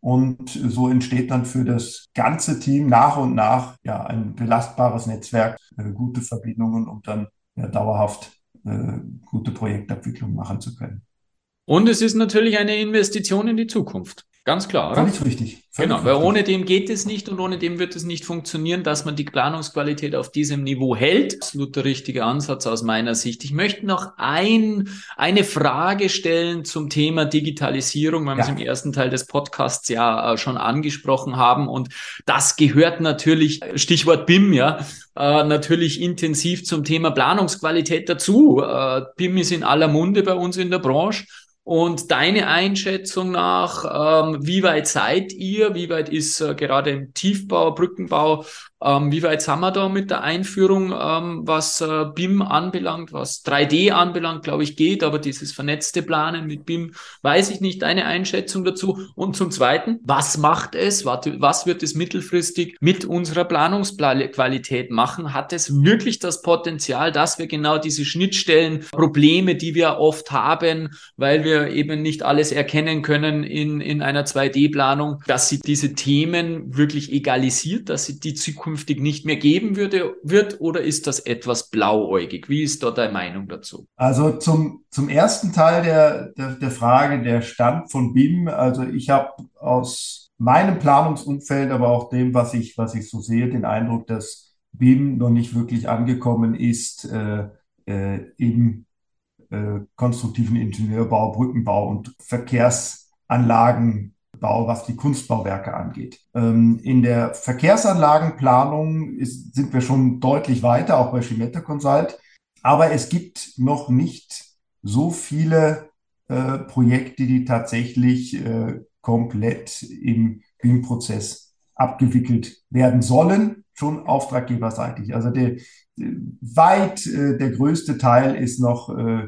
Und 0.00 0.48
so 0.48 0.88
entsteht 0.88 1.30
dann 1.30 1.44
für 1.44 1.64
das 1.64 2.08
ganze 2.14 2.58
Team 2.58 2.88
nach 2.88 3.18
und 3.18 3.34
nach 3.34 3.76
ja 3.84 4.04
ein 4.04 4.34
belastbares 4.34 5.06
Netzwerk, 5.06 5.58
äh, 5.76 5.90
gute 5.90 6.22
Verbindungen, 6.22 6.88
um 6.88 7.02
dann 7.02 7.28
ja, 7.54 7.68
dauerhaft 7.68 8.32
äh, 8.64 8.98
gute 9.26 9.50
Projektabwicklung 9.50 10.34
machen 10.34 10.60
zu 10.60 10.74
können. 10.74 11.02
Und 11.66 11.88
es 11.88 12.00
ist 12.00 12.14
natürlich 12.14 12.58
eine 12.58 12.76
Investition 12.76 13.46
in 13.48 13.56
die 13.56 13.66
Zukunft. 13.66 14.26
Ganz 14.44 14.68
klar, 14.68 14.92
oder? 14.92 15.06
Völlig 15.06 15.24
richtig. 15.24 15.60
Völlig 15.72 15.90
genau, 15.90 16.04
weil 16.04 16.14
ohne 16.14 16.42
dem 16.42 16.64
geht 16.64 16.88
es 16.88 17.04
nicht 17.04 17.28
und 17.28 17.38
ohne 17.38 17.58
dem 17.58 17.78
wird 17.78 17.94
es 17.94 18.04
nicht 18.04 18.24
funktionieren, 18.24 18.82
dass 18.82 19.04
man 19.04 19.14
die 19.14 19.24
Planungsqualität 19.24 20.16
auf 20.16 20.32
diesem 20.32 20.64
Niveau 20.64 20.96
hält. 20.96 21.36
Absolut 21.42 21.76
der 21.76 21.84
richtige 21.84 22.24
Ansatz 22.24 22.66
aus 22.66 22.82
meiner 22.82 23.14
Sicht. 23.14 23.44
Ich 23.44 23.52
möchte 23.52 23.84
noch 23.84 24.14
ein, 24.16 24.88
eine 25.16 25.44
Frage 25.44 26.08
stellen 26.08 26.64
zum 26.64 26.88
Thema 26.88 27.26
Digitalisierung, 27.26 28.24
weil 28.24 28.38
ja. 28.38 28.38
wir 28.38 28.44
es 28.44 28.48
im 28.48 28.66
ersten 28.66 28.92
Teil 28.92 29.10
des 29.10 29.26
Podcasts 29.26 29.88
ja 29.90 30.32
äh, 30.32 30.38
schon 30.38 30.56
angesprochen 30.56 31.36
haben. 31.36 31.68
Und 31.68 31.90
das 32.24 32.56
gehört 32.56 33.00
natürlich, 33.02 33.60
Stichwort 33.74 34.26
BIM, 34.26 34.54
ja, 34.54 34.78
äh, 35.16 35.44
natürlich 35.44 36.00
intensiv 36.00 36.64
zum 36.64 36.82
Thema 36.82 37.10
Planungsqualität 37.10 38.08
dazu. 38.08 38.62
Äh, 38.62 39.02
BIM 39.16 39.36
ist 39.36 39.52
in 39.52 39.64
aller 39.64 39.88
Munde 39.88 40.22
bei 40.22 40.34
uns 40.34 40.56
in 40.56 40.70
der 40.70 40.78
Branche. 40.78 41.26
Und 41.70 42.10
deine 42.10 42.48
Einschätzung 42.48 43.30
nach, 43.30 43.84
ähm, 43.84 44.44
wie 44.44 44.64
weit 44.64 44.88
seid 44.88 45.32
ihr, 45.32 45.72
wie 45.72 45.88
weit 45.88 46.08
ist 46.08 46.40
äh, 46.40 46.56
gerade 46.56 46.90
im 46.90 47.14
Tiefbau, 47.14 47.70
Brückenbau 47.70 48.44
ähm, 48.82 49.12
wie 49.12 49.22
weit 49.22 49.42
sind 49.42 49.60
wir 49.60 49.70
da 49.72 49.88
mit 49.88 50.10
der 50.10 50.22
Einführung, 50.22 50.92
ähm, 50.98 51.42
was 51.44 51.80
äh, 51.82 52.06
BIM 52.14 52.40
anbelangt, 52.40 53.12
was 53.12 53.44
3D 53.44 53.90
anbelangt, 53.90 54.42
glaube 54.42 54.62
ich, 54.62 54.76
geht, 54.76 55.04
aber 55.04 55.18
dieses 55.18 55.52
vernetzte 55.52 56.02
Planen 56.02 56.46
mit 56.46 56.64
BIM, 56.64 56.94
weiß 57.22 57.50
ich 57.50 57.60
nicht, 57.60 57.84
eine 57.84 58.06
Einschätzung 58.06 58.64
dazu. 58.64 58.98
Und 59.14 59.36
zum 59.36 59.50
Zweiten, 59.50 60.00
was 60.04 60.38
macht 60.38 60.74
es, 60.74 61.04
was 61.04 61.66
wird 61.66 61.82
es 61.82 61.94
mittelfristig 61.94 62.78
mit 62.80 63.04
unserer 63.04 63.44
Planungsqualität 63.44 64.90
machen? 64.90 65.34
Hat 65.34 65.52
es 65.52 65.82
wirklich 65.82 66.18
das 66.18 66.40
Potenzial, 66.40 67.12
dass 67.12 67.38
wir 67.38 67.48
genau 67.48 67.76
diese 67.76 68.06
Schnittstellen, 68.06 68.86
Probleme, 68.92 69.56
die 69.56 69.74
wir 69.74 69.98
oft 69.98 70.30
haben, 70.30 70.90
weil 71.16 71.44
wir 71.44 71.68
eben 71.68 72.00
nicht 72.00 72.22
alles 72.22 72.50
erkennen 72.50 73.02
können 73.02 73.44
in, 73.44 73.82
in 73.82 74.00
einer 74.00 74.24
2D-Planung, 74.24 75.22
dass 75.26 75.50
sie 75.50 75.58
diese 75.58 75.94
Themen 75.94 76.76
wirklich 76.76 77.12
egalisiert, 77.12 77.90
dass 77.90 78.06
sie 78.06 78.18
die 78.18 78.34
Zukunft 78.34 78.69
zukünftig 78.70 79.00
nicht 79.00 79.26
mehr 79.26 79.36
geben 79.36 79.76
würde, 79.76 80.16
wird 80.22 80.60
oder 80.60 80.80
ist 80.80 81.06
das 81.06 81.20
etwas 81.20 81.70
blauäugig? 81.70 82.48
Wie 82.48 82.62
ist 82.62 82.82
da 82.82 82.90
deine 82.90 83.12
Meinung 83.12 83.48
dazu? 83.48 83.86
Also 83.96 84.32
zum, 84.32 84.84
zum 84.90 85.08
ersten 85.08 85.52
Teil 85.52 85.82
der, 85.82 86.32
der, 86.32 86.54
der 86.54 86.70
Frage, 86.70 87.22
der 87.22 87.42
Stand 87.42 87.90
von 87.90 88.12
BIM. 88.12 88.48
Also 88.48 88.84
ich 88.84 89.10
habe 89.10 89.30
aus 89.58 90.30
meinem 90.38 90.78
Planungsumfeld, 90.78 91.70
aber 91.70 91.88
auch 91.88 92.10
dem, 92.10 92.32
was 92.32 92.54
ich, 92.54 92.78
was 92.78 92.94
ich 92.94 93.08
so 93.10 93.20
sehe, 93.20 93.48
den 93.48 93.64
Eindruck, 93.64 94.06
dass 94.06 94.54
BIM 94.72 95.18
noch 95.18 95.30
nicht 95.30 95.54
wirklich 95.54 95.88
angekommen 95.88 96.54
ist 96.54 97.04
äh, 97.10 97.48
äh, 97.86 98.20
im 98.36 98.86
äh, 99.50 99.80
konstruktiven 99.96 100.56
Ingenieurbau, 100.56 101.32
Brückenbau 101.32 101.88
und 101.88 102.14
Verkehrsanlagen 102.20 104.14
Bau, 104.40 104.66
was 104.66 104.86
die 104.86 104.96
Kunstbauwerke 104.96 105.74
angeht. 105.74 106.20
Ähm, 106.34 106.80
in 106.82 107.02
der 107.02 107.34
Verkehrsanlagenplanung 107.34 109.14
ist, 109.14 109.54
sind 109.54 109.72
wir 109.72 109.80
schon 109.80 110.20
deutlich 110.20 110.62
weiter, 110.62 110.98
auch 110.98 111.12
bei 111.12 111.22
Schimetta 111.22 111.60
Consult. 111.60 112.18
Aber 112.62 112.90
es 112.92 113.08
gibt 113.08 113.54
noch 113.56 113.88
nicht 113.88 114.44
so 114.82 115.10
viele 115.10 115.90
äh, 116.28 116.58
Projekte, 116.58 117.26
die 117.26 117.44
tatsächlich 117.44 118.34
äh, 118.34 118.80
komplett 119.00 119.82
im 119.82 120.42
BIM-Prozess 120.60 121.54
abgewickelt 121.74 122.62
werden 122.68 123.02
sollen, 123.02 123.64
schon 123.72 124.06
auftraggeberseitig. 124.06 125.14
Also 125.14 125.30
der, 125.30 125.56
weit 125.96 127.06
äh, 127.06 127.36
der 127.38 127.50
größte 127.50 127.98
Teil 127.98 128.36
ist 128.36 128.60
noch 128.60 128.96
äh, 128.96 129.26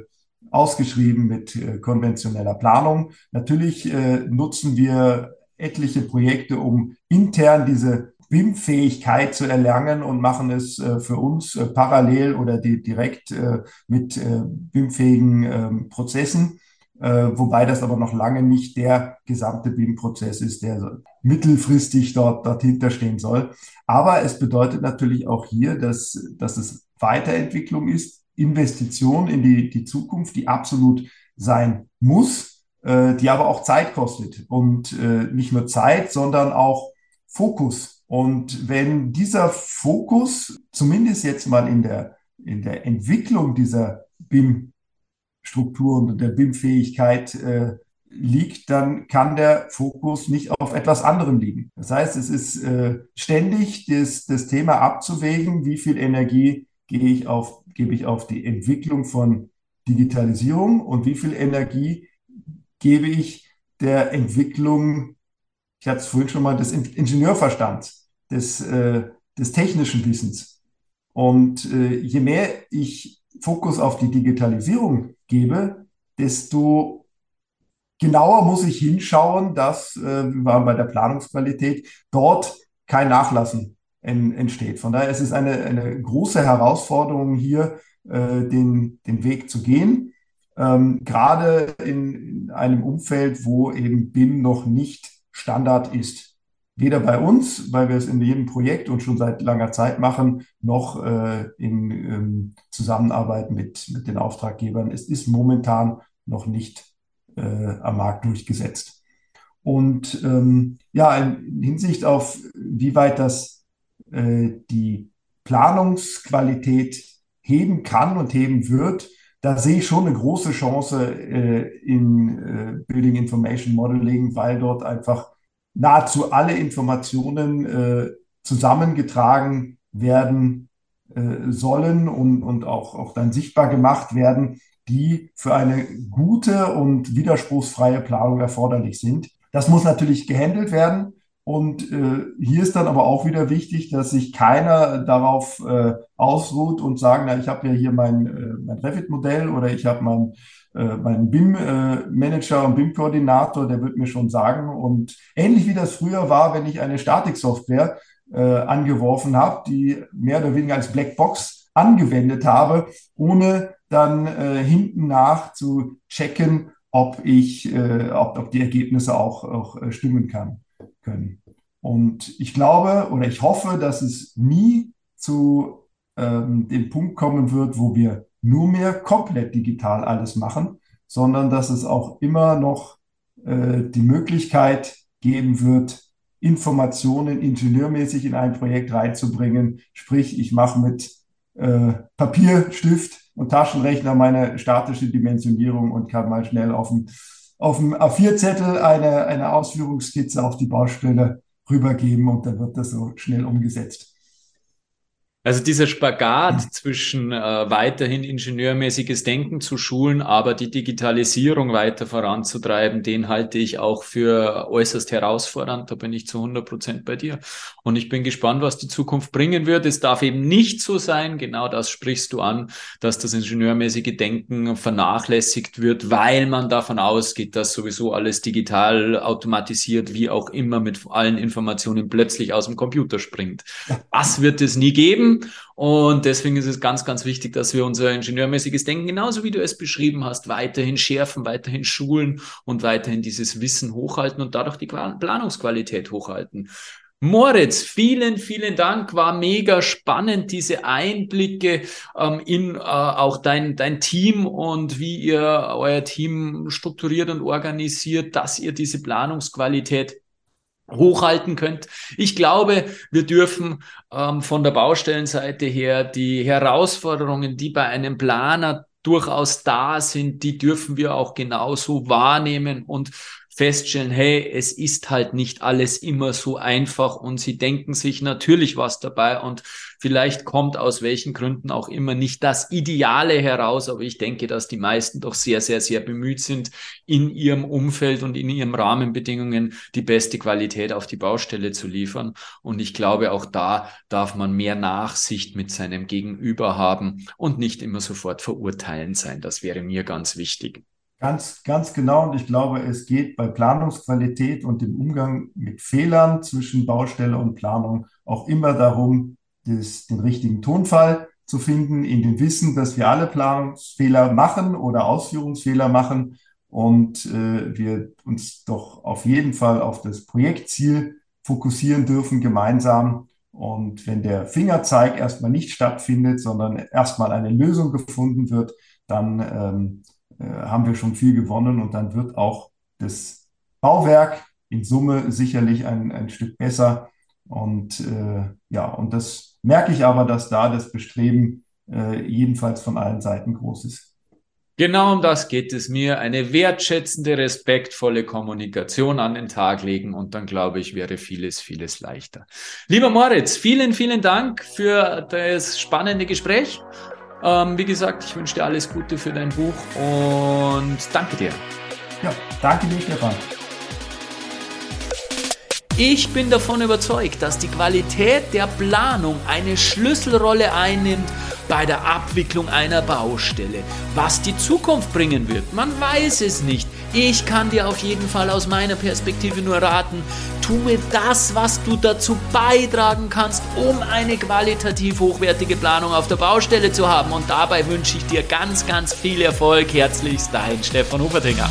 ausgeschrieben 0.53 1.27
mit 1.27 1.57
äh, 1.57 1.79
konventioneller 1.79 2.55
Planung. 2.55 3.13
Natürlich 3.33 3.93
äh, 3.93 4.19
nutzen 4.29 4.77
wir 4.77 5.37
etliche 5.57 6.03
Projekte, 6.03 6.59
um 6.59 6.95
intern 7.09 7.67
diese 7.67 8.13
BIM-Fähigkeit 8.33 9.35
zu 9.35 9.45
erlangen 9.45 10.03
und 10.03 10.23
machen 10.23 10.51
es 10.51 10.79
äh, 10.79 11.01
für 11.01 11.17
uns 11.17 11.55
äh, 11.55 11.67
parallel 11.67 12.35
oder 12.35 12.57
die, 12.57 12.83
direkt 12.83 13.31
äh, 13.31 13.59
mit 13.89 14.17
äh, 14.17 14.43
BIM-fähigen 14.47 15.43
ähm, 15.43 15.89
Prozessen, 15.89 16.59
wobei 17.05 17.67
das 17.67 17.83
aber 17.83 17.97
noch 17.97 18.13
lange 18.13 18.45
nicht 18.45 18.77
der 18.77 19.19
gesamte 19.27 19.71
BIM-Prozess 19.71 20.41
ist, 20.41 20.63
der 20.63 21.01
mittelfristig 21.23 22.13
dort, 22.13 22.47
dort 22.47 22.63
hinterstehen 22.63 23.19
soll. 23.19 23.51
Aber 23.89 24.23
es 24.23 24.39
bedeutet 24.39 24.83
natürlich 24.83 25.27
auch 25.27 25.47
hier, 25.47 25.77
dass, 25.77 26.17
dass 26.39 26.57
es 26.59 26.87
Weiterentwicklung 27.01 27.89
ist, 27.89 28.22
Investition 28.37 29.29
in 29.29 29.43
die, 29.43 29.71
die 29.71 29.85
Zukunft, 29.85 30.37
die 30.37 30.49
absolut 30.49 31.07
sein 31.37 31.89
muss. 32.01 32.53
äh, 32.83 33.15
die 33.15 33.31
aber 33.31 33.47
auch 33.47 33.63
Zeit 33.63 33.95
kostet. 33.95 34.45
Und 34.49 34.93
äh, 34.93 35.25
nicht 35.33 35.53
nur 35.53 35.67
Zeit, 35.67 36.13
sondern 36.13 36.53
auch 36.53 36.91
Fokus. 37.27 38.05
Und 38.07 38.69
wenn 38.69 39.13
dieser 39.13 39.49
Fokus, 39.49 40.61
zumindest 40.73 41.25
jetzt 41.25 41.47
mal 41.47 41.69
in 41.69 41.83
der, 41.83 42.17
in 42.45 42.63
der 42.63 42.85
Entwicklung 42.87 43.55
dieser 43.55 44.05
BIM-Strukturen 44.19 46.11
und 46.11 46.21
der 46.21 46.29
BIM-Fähigkeit 46.29 47.35
äh, 47.37 47.77
liegt, 48.11 48.69
dann 48.69 49.07
kann 49.07 49.37
der 49.37 49.69
Fokus 49.71 50.29
nicht 50.29 50.51
auf 50.61 50.75
etwas 50.75 51.03
anderem 51.03 51.39
liegen. 51.39 51.71
Das 51.77 51.91
heißt, 51.91 52.17
es 52.17 52.29
ist 52.29 52.63
äh, 52.63 52.99
ständig 53.15 53.87
das, 53.87 54.27
das 54.27 54.49
Thema 54.49 54.75
abzuwägen, 54.81 55.65
wie 55.65 55.79
viel 55.79 55.97
Energie 55.97 56.67
gehe 56.99 57.11
ich 57.11 57.27
auf, 57.27 57.65
gebe 57.75 57.95
ich 57.95 58.07
auf 58.07 58.27
die 58.27 58.45
Entwicklung 58.45 59.05
von 59.05 59.51
Digitalisierung 59.89 60.81
und 60.81 61.07
wie 61.07 61.15
viel 61.15 61.33
Energie 61.33 62.09
gebe 62.79 63.07
ich 63.07 63.49
der 63.81 64.13
Entwicklung, 64.13 65.17
ich 65.81 65.89
hatte 65.89 66.01
es 66.01 66.07
vorhin 66.07 66.29
schon 66.29 66.43
mal, 66.43 66.57
des 66.57 66.73
Ingenieurverstands, 66.73 68.11
des, 68.31 68.61
äh, 68.61 69.09
des 69.39 69.53
technischen 69.53 70.05
Wissens. 70.05 70.63
Und 71.13 71.65
äh, 71.73 71.97
je 71.97 72.21
mehr 72.21 72.49
ich 72.71 73.23
Fokus 73.41 73.79
auf 73.79 73.99
die 73.99 74.11
Digitalisierung 74.11 75.15
gebe, 75.27 75.87
desto 76.19 77.07
genauer 77.99 78.45
muss 78.45 78.65
ich 78.65 78.79
hinschauen, 78.79 79.55
dass, 79.55 79.97
äh, 79.97 80.25
wir 80.25 80.45
waren 80.45 80.65
bei 80.65 80.75
der 80.75 80.85
Planungsqualität, 80.85 81.89
dort 82.11 82.57
kein 82.87 83.09
Nachlassen 83.09 83.77
en, 84.03 84.35
entsteht. 84.35 84.79
Von 84.81 84.93
daher 84.93 85.09
ist 85.09 85.21
es 85.21 85.33
eine, 85.33 85.65
eine 85.65 86.01
große 86.01 86.45
Herausforderung 86.45 87.37
hier, 87.37 87.79
äh, 88.09 88.47
den, 88.49 89.01
den 89.07 89.25
Weg 89.25 89.49
zu 89.49 89.63
gehen. 89.63 90.13
Ähm, 90.57 91.01
gerade 91.05 91.75
in, 91.85 92.15
in 92.15 92.51
einem 92.51 92.83
Umfeld, 92.83 93.45
wo 93.45 93.73
eben 93.73 94.13
BIM 94.13 94.43
noch 94.43 94.67
nicht 94.67 95.11
Standard 95.31 95.95
ist. 95.95 96.37
Weder 96.75 97.01
bei 97.01 97.19
uns, 97.19 97.73
weil 97.73 97.89
wir 97.89 97.97
es 97.97 98.07
in 98.07 98.21
jedem 98.21 98.47
Projekt 98.47 98.89
und 98.89 99.03
schon 99.03 99.19
seit 99.19 99.43
langer 99.43 99.73
Zeit 99.73 99.99
machen, 99.99 100.47
noch 100.61 101.05
äh, 101.05 101.49
in 101.59 101.91
ähm, 101.91 102.55
Zusammenarbeit 102.71 103.51
mit, 103.51 103.89
mit 103.93 104.07
den 104.07 104.17
Auftraggebern. 104.17 104.91
Es 104.91 105.09
ist 105.09 105.29
momentan 105.29 106.01
noch 106.27 106.47
nicht 106.47 106.93
äh, 107.37 107.79
am 107.81 107.99
Markt 107.99 108.25
durchgesetzt. 108.25 109.03
Und 109.63 110.23
ähm, 110.25 110.79
ja, 110.93 111.17
in 111.17 111.63
Hinsicht 111.63 112.05
auf, 112.05 112.39
wie 112.55 112.95
weit 112.95 113.19
das 113.19 113.62
die 114.07 115.11
Planungsqualität 115.45 117.05
heben 117.41 117.83
kann 117.83 118.17
und 118.17 118.35
heben 118.35 118.69
wird, 118.69 119.09
da 119.43 119.59
sehe 119.59 119.79
ich 119.79 119.87
schon 119.87 120.07
eine 120.07 120.17
große 120.17 120.53
Chance 120.53 121.15
äh, 121.15 121.67
in 121.85 122.39
äh, 122.39 122.85
Building 122.87 123.17
Information 123.17 123.75
Modeling, 123.75 124.37
weil 124.37 124.61
dort 124.61 124.85
einfach 124.85 125.33
nahezu 125.75 126.33
alle 126.33 126.57
Informationen 126.57 127.67
äh, 127.67 128.11
zusammengetragen 128.45 129.79
werden 129.91 130.69
äh, 131.15 131.51
sollen 131.51 132.09
und, 132.09 132.45
und 132.45 132.65
auch, 132.65 132.95
auch 132.95 133.15
dann 133.15 133.33
sichtbar 133.33 133.69
gemacht 133.69 134.15
werden, 134.15 134.61
die 134.89 135.31
für 135.35 135.55
eine 135.55 135.87
gute 136.11 136.75
und 136.75 137.17
widerspruchsfreie 137.17 138.01
Planung 138.01 138.41
erforderlich 138.41 139.01
sind. 139.01 139.29
Das 139.51 139.69
muss 139.69 139.83
natürlich 139.83 140.29
gehandelt 140.29 140.71
werden. 140.71 141.15
Und 141.45 141.91
äh, 141.91 142.27
hier 142.41 142.63
ist 142.63 142.77
dann 142.77 142.87
aber 142.87 143.05
auch 143.05 143.27
wieder 143.27 143.51
wichtig, 143.51 143.91
dass 143.91 144.11
sich 144.11 144.33
keiner 144.33 144.99
darauf 144.99 145.61
äh, 145.67 145.95
ausruht 146.17 146.81
und 146.81 147.01
sagen, 147.01 147.25
na, 147.27 147.37
ich 147.37 147.49
habe 147.49 147.67
ja 147.67 147.73
hier 147.73 147.91
mein, 147.91 148.27
äh, 148.27 148.55
mein 148.65 148.79
Revit-Modell 148.79 149.49
oder 149.49 149.69
ich 149.73 149.85
habe 149.85 150.05
mein, 150.05 150.35
äh, 150.75 150.97
meinen 150.97 151.31
BIM-Manager 151.31 152.65
und 152.65 152.77
BIM-Koordinator, 152.77 153.67
der 153.67 153.83
wird 153.83 153.97
mir 153.97 154.07
schon 154.07 154.31
sagen. 154.31 154.69
Und 154.69 155.17
ähnlich 155.35 155.67
wie 155.67 155.75
das 155.75 155.95
früher 155.95 156.31
war, 156.31 156.55
wenn 156.55 156.67
ich 156.67 156.81
eine 156.81 156.99
Statiksoftware 156.99 157.99
äh, 158.33 158.41
angeworfen 158.41 159.37
habe, 159.37 159.65
die 159.67 160.05
mehr 160.13 160.39
oder 160.39 160.55
weniger 160.55 160.77
als 160.77 160.93
Blackbox 160.93 161.71
angewendet 161.75 162.45
habe, 162.45 162.87
ohne 163.17 163.75
dann 163.89 164.27
äh, 164.27 164.63
hinten 164.63 165.09
nach 165.09 165.53
zu 165.55 165.99
checken, 166.09 166.71
ob 166.91 167.25
ich, 167.25 167.75
äh, 167.75 168.11
ob, 168.11 168.39
ob 168.39 168.51
die 168.51 168.61
Ergebnisse 168.61 169.19
auch, 169.19 169.45
auch 169.45 169.83
äh, 169.83 169.93
stimmen 169.93 170.29
kann, 170.29 170.61
können. 171.03 171.43
Und 171.81 172.35
ich 172.39 172.55
glaube 172.55 173.11
oder 173.11 173.27
ich 173.27 173.43
hoffe, 173.43 173.79
dass 173.79 174.03
es 174.03 174.37
nie 174.37 174.93
zu 175.17 175.89
ähm, 176.17 176.69
dem 176.69 176.91
Punkt 176.91 177.17
kommen 177.17 177.53
wird, 177.53 177.79
wo 177.79 177.95
wir 177.95 178.27
nur 178.41 178.69
mehr 178.69 178.93
komplett 178.95 179.55
digital 179.55 180.05
alles 180.05 180.37
machen, 180.37 180.79
sondern 181.07 181.51
dass 181.51 181.71
es 181.71 181.85
auch 181.85 182.21
immer 182.21 182.57
noch 182.59 182.99
äh, 183.45 183.83
die 183.85 184.03
Möglichkeit 184.03 184.97
geben 185.21 185.61
wird, 185.61 186.03
Informationen 186.41 187.41
ingenieurmäßig 187.41 188.25
in 188.25 188.35
ein 188.35 188.55
Projekt 188.55 188.93
reinzubringen. 188.93 189.81
Sprich, 189.93 190.39
ich 190.39 190.53
mache 190.53 190.81
mit 190.81 191.11
äh, 191.55 191.93
Papier, 192.17 192.73
Stift 192.73 193.31
und 193.35 193.51
Taschenrechner 193.51 194.15
meine 194.15 194.59
statische 194.59 195.07
Dimensionierung 195.07 195.93
und 195.93 196.11
kann 196.11 196.29
mal 196.29 196.45
schnell 196.45 196.73
auf 196.73 196.89
dem, 196.89 197.07
auf 197.63 197.79
dem 197.79 197.95
A4-Zettel 197.95 198.79
eine, 198.79 199.27
eine 199.27 199.53
Ausführungsskizze 199.53 200.43
auf 200.43 200.57
die 200.57 200.67
Baustelle 200.67 201.45
rübergeben 201.71 202.27
und 202.27 202.45
dann 202.45 202.59
wird 202.59 202.77
das 202.77 202.91
so 202.91 203.13
schnell 203.15 203.45
umgesetzt. 203.45 204.12
Also 205.45 205.61
dieser 205.61 205.89
Spagat 205.89 206.73
zwischen 206.73 207.33
äh, 207.33 207.69
weiterhin 207.69 208.23
ingenieurmäßiges 208.23 209.25
Denken 209.25 209.61
zu 209.61 209.77
schulen, 209.77 210.23
aber 210.23 210.55
die 210.55 210.71
Digitalisierung 210.71 211.73
weiter 211.73 212.07
voranzutreiben, 212.07 213.03
den 213.03 213.27
halte 213.27 213.59
ich 213.59 213.81
auch 213.81 214.05
für 214.05 214.69
äußerst 214.71 215.11
herausfordernd. 215.11 215.91
Da 215.91 215.97
bin 215.97 216.13
ich 216.13 216.29
zu 216.29 216.39
100 216.39 216.65
Prozent 216.65 217.05
bei 217.05 217.17
dir. 217.17 217.41
Und 217.83 217.97
ich 217.97 218.09
bin 218.09 218.23
gespannt, 218.23 218.63
was 218.63 218.79
die 218.79 218.87
Zukunft 218.87 219.33
bringen 219.33 219.67
wird. 219.67 219.85
Es 219.85 219.99
darf 219.99 220.23
eben 220.23 220.47
nicht 220.47 220.81
so 220.81 220.99
sein, 220.99 221.39
genau 221.39 221.67
das 221.67 221.91
sprichst 221.91 222.33
du 222.33 222.41
an, 222.41 222.71
dass 223.01 223.19
das 223.19 223.35
ingenieurmäßige 223.35 224.17
Denken 224.17 224.77
vernachlässigt 224.77 225.83
wird, 225.83 226.09
weil 226.09 226.47
man 226.47 226.69
davon 226.69 227.01
ausgeht, 227.01 227.57
dass 227.57 227.73
sowieso 227.73 228.13
alles 228.13 228.43
digital 228.43 229.19
automatisiert, 229.19 230.15
wie 230.15 230.31
auch 230.31 230.51
immer 230.51 230.79
mit 230.79 231.01
allen 231.11 231.37
Informationen 231.37 232.09
plötzlich 232.09 232.53
aus 232.53 232.67
dem 232.67 232.77
Computer 232.77 233.19
springt. 233.19 233.65
Was 234.13 234.41
wird 234.41 234.61
es 234.61 234.77
nie 234.77 234.93
geben? 234.93 235.32
Und 235.75 236.25
deswegen 236.25 236.57
ist 236.57 236.67
es 236.67 236.81
ganz, 236.81 237.05
ganz 237.05 237.25
wichtig, 237.25 237.53
dass 237.53 237.75
wir 237.75 237.85
unser 237.85 238.13
ingenieurmäßiges 238.13 238.85
Denken, 238.85 239.07
genauso 239.07 239.45
wie 239.45 239.51
du 239.51 239.63
es 239.63 239.79
beschrieben 239.79 240.25
hast, 240.25 240.49
weiterhin 240.49 240.97
schärfen, 240.97 241.45
weiterhin 241.45 241.85
schulen 241.85 242.41
und 242.65 242.83
weiterhin 242.83 243.23
dieses 243.23 243.61
Wissen 243.61 243.95
hochhalten 243.95 244.43
und 244.43 244.55
dadurch 244.55 244.77
die 244.77 244.87
Planungsqualität 244.87 246.11
hochhalten. 246.11 246.69
Moritz, 247.25 247.85
vielen, 247.85 248.37
vielen 248.37 248.75
Dank. 248.75 249.15
War 249.15 249.33
mega 249.33 249.81
spannend, 249.81 250.51
diese 250.51 250.85
Einblicke 250.85 251.83
ähm, 252.19 252.43
in 252.45 252.75
äh, 252.75 252.81
auch 252.81 253.37
dein, 253.37 253.77
dein 253.77 254.01
Team 254.01 254.45
und 254.45 254.99
wie 254.99 255.21
ihr 255.21 255.69
euer 255.77 256.03
Team 256.03 256.69
strukturiert 256.69 257.31
und 257.31 257.41
organisiert, 257.41 258.35
dass 258.35 258.59
ihr 258.59 258.73
diese 258.73 259.03
Planungsqualität 259.03 260.22
hochhalten 260.91 261.57
könnt. 261.57 261.87
Ich 262.17 262.37
glaube, 262.37 262.85
wir 263.11 263.25
dürfen 263.25 263.83
ähm, 264.13 264.43
von 264.43 264.63
der 264.63 264.73
Baustellenseite 264.73 265.67
her 265.67 266.05
die 266.05 266.45
Herausforderungen, 266.45 267.57
die 267.57 267.71
bei 267.71 267.87
einem 267.87 268.19
Planer 268.19 268.87
durchaus 269.03 269.65
da 269.65 270.01
sind, 270.01 270.43
die 270.43 270.59
dürfen 270.59 270.97
wir 270.97 271.15
auch 271.15 271.35
genauso 271.35 272.09
wahrnehmen 272.09 272.85
und 272.85 273.11
feststellen, 273.55 274.11
hey, 274.11 274.51
es 274.51 274.73
ist 274.73 275.11
halt 275.11 275.35
nicht 275.35 275.61
alles 275.61 275.99
immer 275.99 276.33
so 276.33 276.57
einfach 276.57 277.17
und 277.17 277.39
sie 277.39 277.59
denken 277.59 277.93
sich 277.93 278.23
natürlich 278.23 278.77
was 278.77 278.99
dabei 278.99 279.41
und 279.41 279.63
vielleicht 280.01 280.47
kommt 280.47 280.79
aus 280.79 281.03
welchen 281.03 281.35
Gründen 281.35 281.71
auch 281.71 281.89
immer 281.89 282.15
nicht 282.15 282.43
das 282.43 282.71
Ideale 282.71 283.41
heraus, 283.43 283.91
aber 283.91 284.01
ich 284.01 284.17
denke, 284.17 284.47
dass 284.47 284.69
die 284.69 284.79
meisten 284.79 285.21
doch 285.21 285.35
sehr, 285.35 285.61
sehr, 285.61 285.83
sehr 285.83 286.01
bemüht 286.01 286.41
sind, 286.41 286.71
in 287.05 287.29
ihrem 287.29 287.65
Umfeld 287.65 288.23
und 288.23 288.39
in 288.39 288.49
ihren 288.49 288.75
Rahmenbedingungen 288.75 289.75
die 289.95 290.03
beste 290.03 290.39
Qualität 290.39 290.93
auf 290.93 291.07
die 291.07 291.17
Baustelle 291.17 291.73
zu 291.73 291.87
liefern. 291.89 292.33
Und 292.63 292.81
ich 292.81 292.95
glaube, 292.95 293.33
auch 293.33 293.45
da 293.45 293.91
darf 294.09 294.35
man 294.35 294.53
mehr 294.53 294.77
Nachsicht 294.77 295.57
mit 295.57 295.71
seinem 295.71 296.07
Gegenüber 296.07 296.79
haben 296.79 297.27
und 297.37 297.59
nicht 297.59 297.83
immer 297.83 298.01
sofort 298.01 298.41
verurteilen 298.41 299.15
sein. 299.15 299.43
Das 299.43 299.63
wäre 299.63 299.83
mir 299.83 300.05
ganz 300.05 300.37
wichtig. 300.39 300.85
Ganz, 301.23 301.63
ganz 301.63 301.93
genau. 301.95 302.29
Und 302.29 302.35
ich 302.35 302.49
glaube, 302.49 302.81
es 302.81 303.07
geht 303.07 303.37
bei 303.37 303.47
Planungsqualität 303.47 304.65
und 304.65 304.83
dem 304.83 304.97
Umgang 305.01 305.51
mit 305.55 305.81
Fehlern 305.81 306.43
zwischen 306.43 306.85
Baustelle 306.85 307.39
und 307.39 307.55
Planung 307.55 308.07
auch 308.25 308.49
immer 308.49 308.73
darum, 308.73 309.37
das, 309.65 310.07
den 310.07 310.19
richtigen 310.19 310.63
Tonfall 310.63 311.29
zu 311.47 311.61
finden, 311.61 312.05
in 312.05 312.23
dem 312.23 312.41
Wissen, 312.41 312.75
dass 312.75 312.97
wir 312.97 313.09
alle 313.09 313.29
Planungsfehler 313.29 314.33
machen 314.33 314.75
oder 314.75 315.05
Ausführungsfehler 315.05 315.89
machen 315.89 316.39
und 316.69 317.25
äh, 317.27 317.79
wir 317.79 318.11
uns 318.25 318.65
doch 318.65 319.05
auf 319.05 319.25
jeden 319.25 319.53
Fall 319.55 319.81
auf 319.81 320.03
das 320.03 320.27
Projektziel 320.27 321.21
fokussieren 321.45 322.05
dürfen 322.05 322.41
gemeinsam. 322.41 323.29
Und 323.53 324.09
wenn 324.09 324.25
der 324.25 324.47
Fingerzeig 324.47 325.17
erstmal 325.21 325.53
nicht 325.53 325.71
stattfindet, 325.71 326.41
sondern 326.41 326.79
erstmal 326.91 327.31
eine 327.31 327.51
Lösung 327.51 327.93
gefunden 327.93 328.51
wird, 328.51 328.73
dann 329.07 329.41
ähm, 329.41 330.03
äh, 330.39 330.45
haben 330.45 330.87
wir 330.87 330.95
schon 330.95 331.15
viel 331.15 331.35
gewonnen 331.35 331.81
und 331.81 331.95
dann 331.95 332.15
wird 332.15 332.37
auch 332.37 332.71
das 332.99 333.49
Bauwerk 333.81 334.45
in 334.69 334.85
Summe 334.85 335.31
sicherlich 335.31 335.87
ein, 335.87 336.13
ein 336.13 336.31
Stück 336.31 336.57
besser. 336.57 337.11
Und 337.49 338.01
äh, 338.01 338.51
ja, 338.71 338.87
und 338.87 339.13
das 339.13 339.59
merke 339.63 339.93
ich 339.93 340.05
aber, 340.05 340.25
dass 340.25 340.49
da 340.49 340.69
das 340.69 340.93
Bestreben 340.93 341.65
äh, 341.91 342.23
jedenfalls 342.23 342.83
von 342.83 342.97
allen 342.97 343.21
Seiten 343.21 343.55
groß 343.55 343.85
ist. 343.85 344.13
Genau 344.79 345.13
um 345.13 345.21
das 345.21 345.49
geht 345.49 345.73
es 345.75 345.91
mir. 345.91 346.19
Eine 346.19 346.53
wertschätzende, 346.53 347.37
respektvolle 347.37 348.25
Kommunikation 348.25 349.21
an 349.21 349.35
den 349.35 349.49
Tag 349.49 349.83
legen 349.83 350.15
und 350.15 350.35
dann 350.35 350.47
glaube 350.47 350.81
ich, 350.81 350.95
wäre 350.95 351.19
vieles, 351.19 351.61
vieles 351.61 352.01
leichter. 352.01 352.47
Lieber 352.89 353.11
Moritz, 353.11 353.57
vielen, 353.57 353.93
vielen 353.93 354.23
Dank 354.23 354.65
für 354.65 355.27
das 355.31 355.79
spannende 355.79 356.25
Gespräch. 356.25 356.81
Ähm, 357.43 357.77
wie 357.77 357.85
gesagt, 357.85 358.25
ich 358.25 358.37
wünsche 358.37 358.55
dir 358.55 358.65
alles 358.65 358.89
Gute 358.89 359.19
für 359.19 359.33
dein 359.33 359.49
Buch 359.51 359.75
und 359.97 360.99
danke 361.13 361.37
dir. 361.37 361.51
Ja, 362.23 362.33
danke 362.61 362.87
dir, 362.87 363.01
Stefan. 363.01 363.35
Ich 365.97 366.29
bin 366.31 366.49
davon 366.49 366.81
überzeugt, 366.81 367.43
dass 367.43 367.59
die 367.59 367.69
Qualität 367.69 368.55
der 368.55 368.67
Planung 368.67 369.39
eine 369.47 369.77
Schlüsselrolle 369.77 370.73
einnimmt 370.73 371.29
bei 371.69 371.85
der 371.85 372.05
Abwicklung 372.07 372.69
einer 372.69 373.03
Baustelle. 373.03 373.83
Was 374.15 374.41
die 374.41 374.57
Zukunft 374.57 375.13
bringen 375.13 375.49
wird, 375.49 375.73
man 375.75 376.01
weiß 376.01 376.41
es 376.43 376.63
nicht. 376.63 376.89
Ich 377.15 377.45
kann 377.45 377.69
dir 377.69 377.89
auf 377.89 377.99
jeden 377.99 378.27
Fall 378.27 378.49
aus 378.49 378.67
meiner 378.67 378.97
Perspektive 378.97 379.61
nur 379.61 379.77
raten, 379.77 380.23
tue 380.63 380.99
das, 381.11 381.55
was 381.55 381.83
du 381.83 381.97
dazu 381.97 382.39
beitragen 382.53 383.29
kannst, 383.29 383.63
um 383.77 384.01
eine 384.01 384.39
qualitativ 384.39 385.21
hochwertige 385.21 385.77
Planung 385.77 386.15
auf 386.15 386.29
der 386.29 386.37
Baustelle 386.37 386.91
zu 386.91 387.07
haben. 387.07 387.33
Und 387.33 387.51
dabei 387.51 387.87
wünsche 387.87 388.17
ich 388.17 388.25
dir 388.27 388.43
ganz, 388.43 388.87
ganz 388.87 389.13
viel 389.13 389.43
Erfolg. 389.43 389.93
Herzlichst 389.93 390.51
dein 390.55 390.83
Stefan 390.83 391.21
Hufertinger. 391.21 391.69